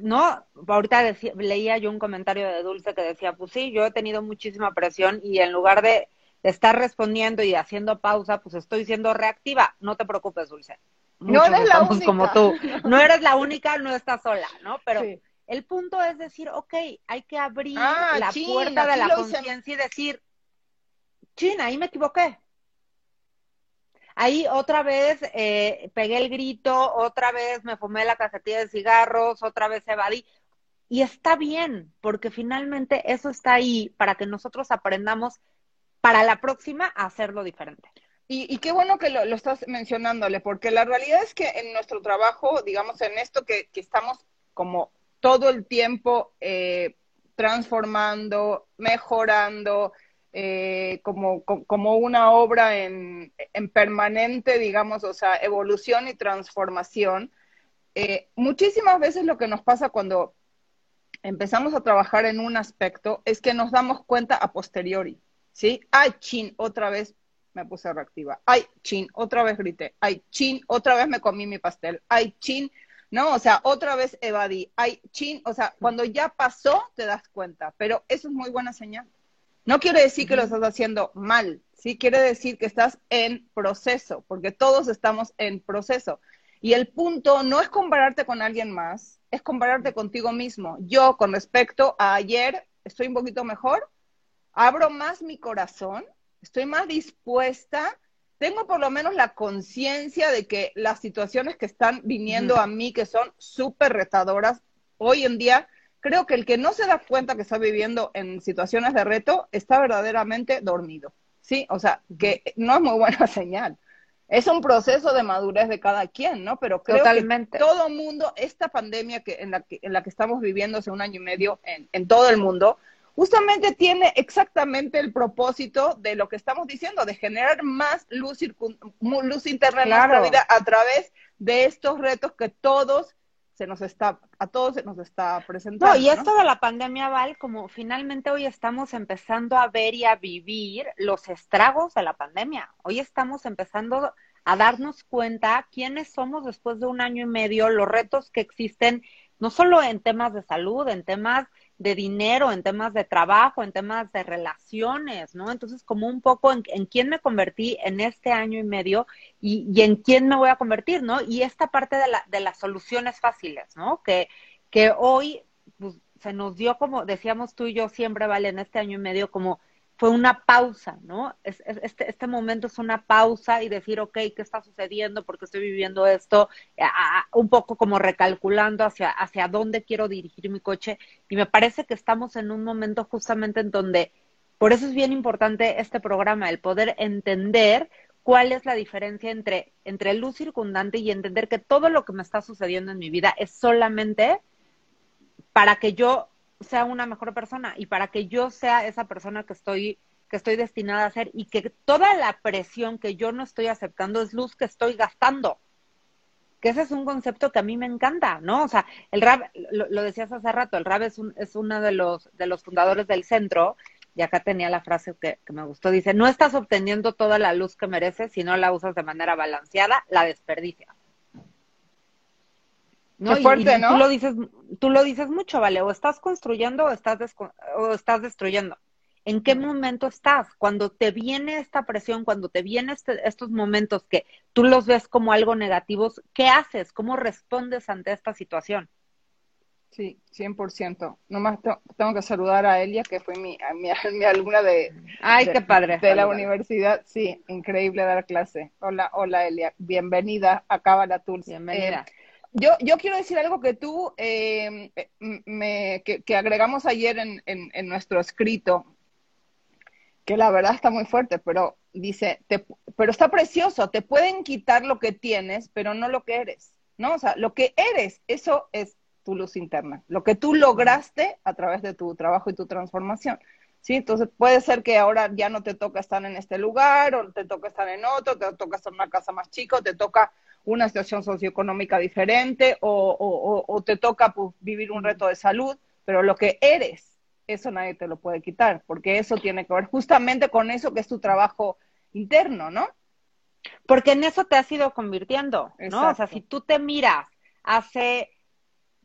no, 0.00 0.46
ahorita 0.68 1.14
leía 1.36 1.76
yo 1.76 1.90
un 1.90 1.98
comentario 1.98 2.46
de 2.46 2.62
Dulce 2.62 2.94
que 2.94 3.02
decía, 3.02 3.34
pues 3.34 3.52
sí, 3.52 3.72
yo 3.72 3.84
he 3.84 3.90
tenido 3.90 4.22
muchísima 4.22 4.72
presión 4.72 5.20
y 5.22 5.40
en 5.40 5.52
lugar 5.52 5.82
de, 5.82 6.08
estar 6.42 6.76
respondiendo 6.76 7.42
y 7.42 7.54
haciendo 7.54 8.00
pausa, 8.00 8.40
pues 8.40 8.54
estoy 8.54 8.84
siendo 8.84 9.14
reactiva. 9.14 9.76
No 9.80 9.96
te 9.96 10.04
preocupes, 10.04 10.48
Dulce. 10.48 10.78
No 11.22 11.44
eres 11.44 11.68
la 11.68 11.82
única. 11.82 12.06
como 12.06 12.32
tú. 12.32 12.54
No 12.84 12.98
eres 12.98 13.20
la 13.20 13.36
única, 13.36 13.78
no 13.78 13.94
estás 13.94 14.22
sola, 14.22 14.48
¿no? 14.62 14.78
Pero 14.84 15.02
el 15.46 15.64
punto 15.64 16.02
es 16.02 16.18
decir, 16.18 16.48
ok, 16.48 16.74
hay 17.06 17.22
que 17.22 17.38
abrir 17.38 17.78
ah, 17.78 18.16
la 18.18 18.32
puerta 18.32 18.86
de 18.86 18.96
la 18.96 19.14
conciencia 19.14 19.74
y 19.74 19.76
decir, 19.76 20.22
China, 21.36 21.66
ahí 21.66 21.78
me 21.78 21.86
equivoqué. 21.86 22.38
Ahí 24.14 24.46
otra 24.50 24.82
vez 24.82 25.20
eh, 25.34 25.90
pegué 25.94 26.18
el 26.18 26.28
grito, 26.28 26.94
otra 26.94 27.32
vez 27.32 27.64
me 27.64 27.76
fumé 27.76 28.04
la 28.04 28.16
cajetilla 28.16 28.58
de 28.58 28.68
cigarros, 28.68 29.42
otra 29.42 29.68
vez 29.68 29.86
evadí. 29.86 30.26
Y 30.88 31.00
está 31.00 31.36
bien, 31.36 31.92
porque 32.00 32.30
finalmente 32.30 33.10
eso 33.10 33.30
está 33.30 33.54
ahí 33.54 33.94
para 33.96 34.14
que 34.14 34.26
nosotros 34.26 34.70
aprendamos 34.70 35.40
para 36.02 36.22
la 36.22 36.40
próxima 36.40 36.92
a 36.94 37.06
hacerlo 37.06 37.44
diferente. 37.44 37.90
Y, 38.28 38.58
qué 38.58 38.72
bueno 38.72 38.98
que 38.98 39.10
lo, 39.10 39.22
estás 39.34 39.66
mencionándole, 39.68 40.40
porque 40.40 40.70
la 40.70 40.86
realidad 40.86 41.22
es 41.22 41.34
que 41.34 41.48
en 41.48 41.74
nuestro 41.74 42.00
trabajo, 42.00 42.62
digamos, 42.62 43.00
en 43.02 43.18
esto 43.18 43.44
que, 43.44 43.68
estamos 43.74 44.18
como 44.54 44.90
todo 45.20 45.50
el 45.50 45.66
tiempo 45.66 46.32
eh, 46.40 46.96
transformando, 47.36 48.68
mejorando, 48.78 49.92
eh, 50.32 51.00
como, 51.02 51.44
como 51.44 51.96
una 51.96 52.30
obra 52.32 52.78
en, 52.78 53.34
permanente, 53.74 54.58
digamos, 54.58 55.04
o 55.04 55.12
sea, 55.12 55.36
evolución 55.36 56.08
y 56.08 56.14
transformación. 56.14 57.30
Eh, 57.94 58.28
muchísimas 58.34 58.98
veces 58.98 59.24
lo 59.24 59.36
que 59.36 59.48
nos 59.48 59.62
pasa 59.62 59.90
cuando 59.90 60.34
empezamos 61.22 61.74
a 61.74 61.82
trabajar 61.82 62.24
en 62.24 62.40
un 62.40 62.56
aspecto 62.56 63.20
es 63.26 63.42
que 63.42 63.52
nos 63.52 63.70
damos 63.72 64.04
cuenta 64.06 64.36
a 64.36 64.52
posteriori, 64.52 65.20
¿sí? 65.52 65.80
Ay, 65.90 66.12
chin, 66.18 66.54
otra 66.56 66.88
vez 66.88 67.14
me 67.54 67.64
puse 67.64 67.92
reactiva. 67.92 68.40
Ay, 68.44 68.66
chin, 68.82 69.08
otra 69.14 69.42
vez 69.42 69.56
grité. 69.58 69.94
Ay, 70.00 70.22
chin, 70.30 70.60
otra 70.66 70.94
vez 70.94 71.08
me 71.08 71.20
comí 71.20 71.46
mi 71.46 71.58
pastel. 71.58 72.02
Ay, 72.08 72.34
chin, 72.38 72.70
¿no? 73.10 73.34
O 73.34 73.38
sea, 73.38 73.60
otra 73.62 73.94
vez 73.94 74.18
evadí. 74.20 74.72
Ay, 74.76 75.00
chin, 75.10 75.42
o 75.44 75.52
sea, 75.52 75.74
cuando 75.78 76.04
ya 76.04 76.28
pasó 76.30 76.82
te 76.94 77.06
das 77.06 77.28
cuenta, 77.28 77.74
pero 77.76 78.04
eso 78.08 78.28
es 78.28 78.34
muy 78.34 78.50
buena 78.50 78.72
señal. 78.72 79.06
No 79.64 79.78
quiere 79.78 80.02
decir 80.02 80.26
que 80.26 80.34
lo 80.34 80.42
estás 80.42 80.62
haciendo 80.62 81.12
mal, 81.14 81.62
sí 81.72 81.96
quiere 81.96 82.18
decir 82.20 82.58
que 82.58 82.66
estás 82.66 82.98
en 83.10 83.48
proceso, 83.54 84.24
porque 84.26 84.50
todos 84.50 84.88
estamos 84.88 85.34
en 85.38 85.60
proceso. 85.60 86.20
Y 86.60 86.72
el 86.72 86.88
punto 86.88 87.42
no 87.42 87.60
es 87.60 87.68
compararte 87.68 88.24
con 88.24 88.42
alguien 88.42 88.72
más, 88.72 89.20
es 89.30 89.42
compararte 89.42 89.92
contigo 89.92 90.32
mismo. 90.32 90.76
Yo, 90.80 91.16
con 91.16 91.32
respecto 91.32 91.94
a 91.98 92.14
ayer, 92.14 92.66
estoy 92.84 93.06
un 93.06 93.14
poquito 93.14 93.44
mejor, 93.44 93.88
abro 94.52 94.90
más 94.90 95.22
mi 95.22 95.38
corazón, 95.38 96.04
estoy 96.42 96.66
más 96.66 96.86
dispuesta, 96.88 97.98
tengo 98.38 98.66
por 98.66 98.80
lo 98.80 98.90
menos 98.90 99.14
la 99.14 99.34
conciencia 99.34 100.30
de 100.30 100.46
que 100.46 100.72
las 100.74 101.00
situaciones 101.00 101.56
que 101.56 101.66
están 101.66 102.00
viniendo 102.04 102.56
a 102.56 102.66
mí, 102.66 102.92
que 102.92 103.06
son 103.06 103.32
súper 103.38 103.92
retadoras, 103.92 104.60
hoy 104.98 105.24
en 105.24 105.38
día 105.38 105.68
creo 106.00 106.26
que 106.26 106.34
el 106.34 106.44
que 106.44 106.58
no 106.58 106.72
se 106.72 106.86
da 106.86 106.98
cuenta 106.98 107.36
que 107.36 107.42
está 107.42 107.58
viviendo 107.58 108.10
en 108.14 108.40
situaciones 108.40 108.92
de 108.92 109.04
reto 109.04 109.48
está 109.52 109.80
verdaderamente 109.80 110.60
dormido. 110.60 111.14
Sí, 111.40 111.66
o 111.70 111.78
sea, 111.78 112.02
que 112.18 112.42
no 112.56 112.74
es 112.74 112.80
muy 112.80 112.98
buena 112.98 113.26
señal. 113.28 113.78
Es 114.26 114.46
un 114.46 114.60
proceso 114.60 115.12
de 115.12 115.22
madurez 115.22 115.68
de 115.68 115.78
cada 115.78 116.06
quien, 116.08 116.42
¿no? 116.42 116.56
Pero 116.58 116.82
creo 116.82 117.04
que 117.04 117.46
todo 117.58 117.88
mundo, 117.88 118.32
esta 118.34 118.68
pandemia 118.68 119.20
que 119.20 119.36
en, 119.40 119.50
la 119.52 119.60
que 119.60 119.78
en 119.82 119.92
la 119.92 120.02
que 120.02 120.08
estamos 120.08 120.40
viviendo 120.40 120.78
hace 120.78 120.90
un 120.90 121.02
año 121.02 121.20
y 121.20 121.24
medio 121.24 121.60
en, 121.62 121.88
en 121.92 122.08
todo 122.08 122.28
el 122.30 122.38
mundo, 122.38 122.78
justamente 123.14 123.74
tiene 123.74 124.12
exactamente 124.16 124.98
el 124.98 125.12
propósito 125.12 125.94
de 126.00 126.16
lo 126.16 126.28
que 126.28 126.36
estamos 126.36 126.66
diciendo, 126.66 127.04
de 127.04 127.14
generar 127.14 127.62
más 127.62 128.06
luz, 128.08 128.38
luz 129.00 129.46
interna 129.46 129.82
en 129.82 129.90
nuestra 129.90 130.20
vida 130.20 130.46
a 130.48 130.64
través 130.64 131.12
de 131.38 131.64
estos 131.64 131.98
retos 131.98 132.32
que 132.32 132.48
todos 132.48 133.14
se 133.54 133.66
nos 133.66 133.82
está, 133.82 134.18
a 134.38 134.46
todos 134.46 134.74
se 134.74 134.82
nos 134.82 134.98
está 134.98 135.44
presentando. 135.46 135.94
No, 135.94 136.00
y 136.00 136.08
esto 136.08 136.36
de 136.36 136.44
la 136.44 136.58
pandemia, 136.58 137.10
Val, 137.10 137.36
como 137.36 137.68
finalmente 137.68 138.30
hoy 138.30 138.46
estamos 138.46 138.94
empezando 138.94 139.56
a 139.56 139.68
ver 139.68 139.94
y 139.94 140.04
a 140.04 140.16
vivir 140.16 140.86
los 140.96 141.28
estragos 141.28 141.94
de 141.94 142.02
la 142.02 142.14
pandemia. 142.14 142.72
Hoy 142.82 142.98
estamos 142.98 143.44
empezando 143.44 144.14
a 144.44 144.56
darnos 144.56 145.04
cuenta 145.04 145.68
quiénes 145.70 146.12
somos 146.12 146.44
después 146.44 146.80
de 146.80 146.86
un 146.86 147.00
año 147.00 147.24
y 147.24 147.28
medio, 147.28 147.68
los 147.68 147.86
retos 147.86 148.30
que 148.30 148.40
existen, 148.40 149.02
no 149.38 149.50
solo 149.50 149.82
en 149.82 150.00
temas 150.00 150.32
de 150.32 150.42
salud, 150.42 150.88
en 150.88 151.04
temas 151.04 151.46
de 151.78 151.94
dinero, 151.94 152.52
en 152.52 152.62
temas 152.62 152.94
de 152.94 153.04
trabajo, 153.04 153.62
en 153.62 153.72
temas 153.72 154.10
de 154.12 154.22
relaciones, 154.22 155.34
¿no? 155.34 155.50
Entonces, 155.50 155.82
como 155.82 156.06
un 156.06 156.20
poco 156.20 156.52
en, 156.52 156.86
quién 156.86 157.08
me 157.08 157.18
convertí 157.18 157.76
en 157.84 158.00
este 158.00 158.30
año 158.30 158.58
y 158.58 158.62
medio 158.62 159.06
y, 159.40 159.80
en 159.82 159.96
quién 159.96 160.28
me 160.28 160.36
voy 160.36 160.48
a 160.48 160.56
convertir, 160.56 161.02
¿no? 161.02 161.20
Y 161.22 161.42
esta 161.42 161.68
parte 161.68 161.96
de, 161.96 162.08
la, 162.08 162.24
de 162.28 162.40
las 162.40 162.58
soluciones 162.58 163.20
fáciles, 163.20 163.76
¿no? 163.76 164.02
Que, 164.04 164.28
que 164.70 164.92
hoy 164.96 165.42
pues, 165.78 165.96
se 166.20 166.32
nos 166.32 166.56
dio 166.56 166.78
como, 166.78 167.04
decíamos 167.04 167.54
tú 167.54 167.66
y 167.66 167.74
yo 167.74 167.88
siempre, 167.88 168.26
Vale, 168.26 168.48
en 168.48 168.58
este 168.58 168.78
año 168.78 168.98
y 168.98 169.00
medio, 169.00 169.30
como 169.30 169.60
fue 170.02 170.10
una 170.10 170.42
pausa, 170.44 170.98
¿no? 171.04 171.36
este, 171.44 172.10
este 172.10 172.26
momento 172.26 172.66
es 172.66 172.78
una 172.78 173.06
pausa 173.06 173.62
y 173.62 173.68
decir, 173.68 174.00
ok, 174.00 174.14
¿qué 174.34 174.34
está 174.42 174.60
sucediendo? 174.60 175.24
¿Por 175.24 175.38
qué 175.38 175.44
estoy 175.44 175.60
viviendo 175.60 176.08
esto? 176.08 176.48
un 177.32 177.48
poco 177.48 177.76
como 177.76 178.00
recalculando 178.00 178.82
hacia, 178.82 179.10
hacia 179.10 179.46
dónde 179.46 179.84
quiero 179.84 180.08
dirigir 180.08 180.50
mi 180.50 180.58
coche. 180.58 180.98
Y 181.28 181.36
me 181.36 181.46
parece 181.46 181.84
que 181.84 181.94
estamos 181.94 182.34
en 182.34 182.50
un 182.50 182.64
momento 182.64 183.04
justamente 183.04 183.60
en 183.60 183.70
donde, 183.70 184.10
por 184.58 184.72
eso 184.72 184.86
es 184.86 184.92
bien 184.92 185.12
importante 185.12 185.80
este 185.80 186.00
programa, 186.00 186.50
el 186.50 186.58
poder 186.58 186.96
entender 186.98 187.88
cuál 188.24 188.50
es 188.50 188.64
la 188.64 188.74
diferencia 188.74 189.30
entre, 189.30 189.72
entre 189.84 190.14
luz 190.14 190.34
circundante 190.34 190.98
y 190.98 191.12
entender 191.12 191.46
que 191.46 191.60
todo 191.60 191.90
lo 191.90 192.04
que 192.04 192.12
me 192.12 192.24
está 192.24 192.42
sucediendo 192.42 192.90
en 192.90 192.98
mi 192.98 193.10
vida 193.10 193.32
es 193.38 193.52
solamente 193.52 194.40
para 195.52 195.76
que 195.76 195.92
yo 195.94 196.31
sea 196.62 196.84
una 196.84 197.06
mejor 197.06 197.34
persona 197.34 197.74
y 197.76 197.86
para 197.86 198.08
que 198.08 198.28
yo 198.28 198.50
sea 198.50 198.86
esa 198.86 199.06
persona 199.06 199.44
que 199.44 199.52
estoy 199.52 199.98
que 200.32 200.36
estoy 200.36 200.56
destinada 200.56 201.04
a 201.04 201.10
ser 201.10 201.30
y 201.34 201.44
que 201.44 201.68
toda 201.84 202.14
la 202.14 202.38
presión 202.40 202.98
que 202.98 203.16
yo 203.16 203.32
no 203.32 203.42
estoy 203.42 203.66
aceptando 203.66 204.22
es 204.22 204.32
luz 204.32 204.56
que 204.56 204.64
estoy 204.64 204.94
gastando. 204.94 205.58
Que 206.58 206.70
ese 206.70 206.80
es 206.80 206.90
un 206.90 207.04
concepto 207.04 207.52
que 207.52 207.58
a 207.58 207.62
mí 207.62 207.76
me 207.76 207.84
encanta, 207.84 208.40
¿no? 208.40 208.64
O 208.64 208.68
sea, 208.68 208.86
el 209.10 209.20
RAB, 209.20 209.50
lo, 209.70 210.02
decías 210.02 210.32
hace 210.32 210.50
rato, 210.50 210.78
el 210.78 210.86
RAB 210.86 211.02
es, 211.02 211.18
un, 211.18 211.34
es 211.36 211.54
uno 211.54 211.82
de 211.82 211.92
los, 211.92 212.30
de 212.32 212.46
los 212.46 212.62
fundadores 212.62 213.06
del 213.06 213.24
centro, 213.24 213.76
y 214.14 214.22
acá 214.22 214.40
tenía 214.40 214.70
la 214.70 214.80
frase 214.80 215.14
que, 215.20 215.38
que 215.44 215.52
me 215.52 215.64
gustó, 215.64 215.90
dice, 215.90 216.14
no 216.14 216.26
estás 216.26 216.54
obteniendo 216.54 217.12
toda 217.12 217.38
la 217.38 217.52
luz 217.52 217.76
que 217.76 217.86
mereces 217.86 218.32
si 218.32 218.42
no 218.42 218.56
la 218.56 218.72
usas 218.72 218.94
de 218.94 219.02
manera 219.02 219.34
balanceada, 219.34 220.04
la 220.08 220.24
desperdicias. 220.24 221.01
¿No? 223.22 223.36
fuerte, 223.36 223.78
¿no? 223.78 223.90
Tú 223.90 223.96
lo 223.96 224.08
dices, 224.08 224.34
tú 224.78 224.90
lo 224.90 225.04
dices 225.04 225.28
mucho, 225.28 225.60
¿vale? 225.60 225.80
O 225.82 225.90
estás 225.90 226.20
construyendo 226.20 226.84
o 226.84 226.90
estás, 226.90 227.34
o 227.76 227.92
estás 227.92 228.22
destruyendo. 228.22 228.76
¿En 229.24 229.42
qué 229.42 229.54
momento 229.54 230.08
estás? 230.08 230.48
Cuando 230.58 230.90
te 230.90 231.12
viene 231.12 231.58
esta 231.58 231.84
presión, 231.84 232.24
cuando 232.24 232.48
te 232.48 232.62
vienen 232.62 232.90
este, 232.90 233.26
estos 233.26 233.50
momentos 233.50 234.04
que 234.04 234.26
tú 234.52 234.64
los 234.64 234.86
ves 234.86 235.06
como 235.06 235.32
algo 235.32 235.54
negativos, 235.54 236.20
¿qué 236.34 236.48
haces? 236.48 236.92
¿Cómo 236.92 237.16
respondes 237.16 237.88
ante 237.88 238.12
esta 238.12 238.34
situación? 238.34 238.88
Sí, 239.92 240.18
100%. 240.34 241.18
Nomás 241.28 241.58
tengo 241.96 242.14
que 242.14 242.22
saludar 242.22 242.64
a 242.64 242.82
Elia, 242.82 243.02
que 243.02 243.20
fue 243.20 243.34
mi, 243.36 243.58
mi, 243.74 244.24
alumna 244.24 244.62
de, 244.62 244.92
Ay, 245.20 245.46
qué 245.52 245.60
padre. 245.60 245.98
de 245.98 246.14
la 246.14 246.26
universidad. 246.26 247.02
Sí, 247.04 247.44
increíble 247.46 248.02
dar 248.02 248.24
clase. 248.24 248.72
Hola, 248.80 249.10
hola 249.12 249.46
Elia. 249.46 249.74
Bienvenida 249.76 250.64
a 250.66 251.06
la 251.06 251.18
Tools. 251.18 251.46
Bienvenida. 251.46 252.06
Eh, 252.08 252.21
yo, 252.52 252.70
yo 252.80 252.98
quiero 252.98 253.16
decir 253.16 253.38
algo 253.38 253.60
que 253.60 253.74
tú, 253.74 254.12
eh, 254.16 254.92
me, 255.18 256.02
que, 256.04 256.36
agregamos 256.36 256.86
ayer 256.86 257.18
en, 257.18 257.42
en, 257.46 257.88
nuestro 257.88 258.20
escrito, 258.20 258.84
que 260.24 260.36
la 260.36 260.50
verdad 260.50 260.74
está 260.74 260.90
muy 260.90 261.04
fuerte, 261.04 261.38
pero 261.38 261.76
dice, 261.92 262.40
pero 262.96 263.10
está 263.10 263.30
precioso, 263.30 263.90
te 263.90 264.02
pueden 264.02 264.44
quitar 264.44 264.84
lo 264.84 264.98
que 264.98 265.12
tienes, 265.12 265.68
pero 265.70 265.94
no 265.94 266.08
lo 266.08 266.24
que 266.24 266.36
eres, 266.36 266.72
¿no? 266.98 267.14
O 267.14 267.18
sea, 267.18 267.34
lo 267.36 267.54
que 267.54 267.74
eres, 267.76 268.20
eso 268.28 268.68
es 268.72 268.96
tu 269.22 269.34
luz 269.34 269.56
interna, 269.56 270.02
lo 270.08 270.22
que 270.22 270.34
tú 270.34 270.54
lograste 270.54 271.38
a 271.44 271.54
través 271.54 271.80
de 271.82 271.94
tu 271.94 272.14
trabajo 272.14 272.50
y 272.50 272.54
tu 272.54 272.66
transformación. 272.66 273.38
¿sí? 273.80 273.94
Entonces 273.94 274.28
puede 274.36 274.60
ser 274.60 274.82
que 274.82 274.98
ahora 274.98 275.30
ya 275.34 275.48
no 275.48 275.62
te 275.62 275.74
toca 275.74 276.00
estar 276.00 276.24
en 276.24 276.36
este 276.36 276.58
lugar, 276.58 277.14
o 277.14 277.32
te 277.32 277.44
toca 277.44 277.68
estar 277.68 277.88
en 277.88 278.04
otro, 278.04 278.38
te 278.38 278.52
toca 278.54 278.76
estar 278.76 278.92
en 278.92 278.94
una 278.94 279.10
casa 279.10 279.32
más 279.32 279.50
chica, 279.50 279.80
te 279.82 279.94
toca 279.94 280.32
una 280.64 280.88
situación 280.88 281.22
socioeconómica 281.22 281.98
diferente, 281.98 282.76
o, 282.80 283.82
te 283.84 283.96
toca 283.96 284.32
pues, 284.32 284.54
vivir 284.60 284.92
un 284.92 285.04
reto 285.04 285.26
de 285.26 285.36
salud, 285.36 285.76
pero 286.04 286.22
lo 286.22 286.34
que 286.34 286.58
eres, 286.60 287.18
eso 287.46 287.70
nadie 287.70 287.94
te 287.94 288.06
lo 288.06 288.16
puede 288.16 288.40
quitar, 288.40 288.82
porque 288.86 289.18
eso 289.18 289.36
tiene 289.36 289.66
que 289.66 289.74
ver 289.74 289.86
justamente 289.86 290.48
con 290.48 290.70
eso 290.70 290.94
que 290.94 291.00
es 291.00 291.08
tu 291.08 291.18
trabajo 291.18 291.78
interno, 292.12 292.70
¿no? 292.70 292.88
Porque 293.86 294.12
en 294.12 294.24
eso 294.24 294.44
te 294.44 294.56
has 294.56 294.70
ido 294.70 294.92
convirtiendo, 294.92 295.72
¿no? 295.78 296.10
O 296.10 296.14
sea, 296.14 296.26
si 296.26 296.40
tú 296.40 296.60
te 296.60 296.78
miras 296.78 297.26
hace 297.62 298.30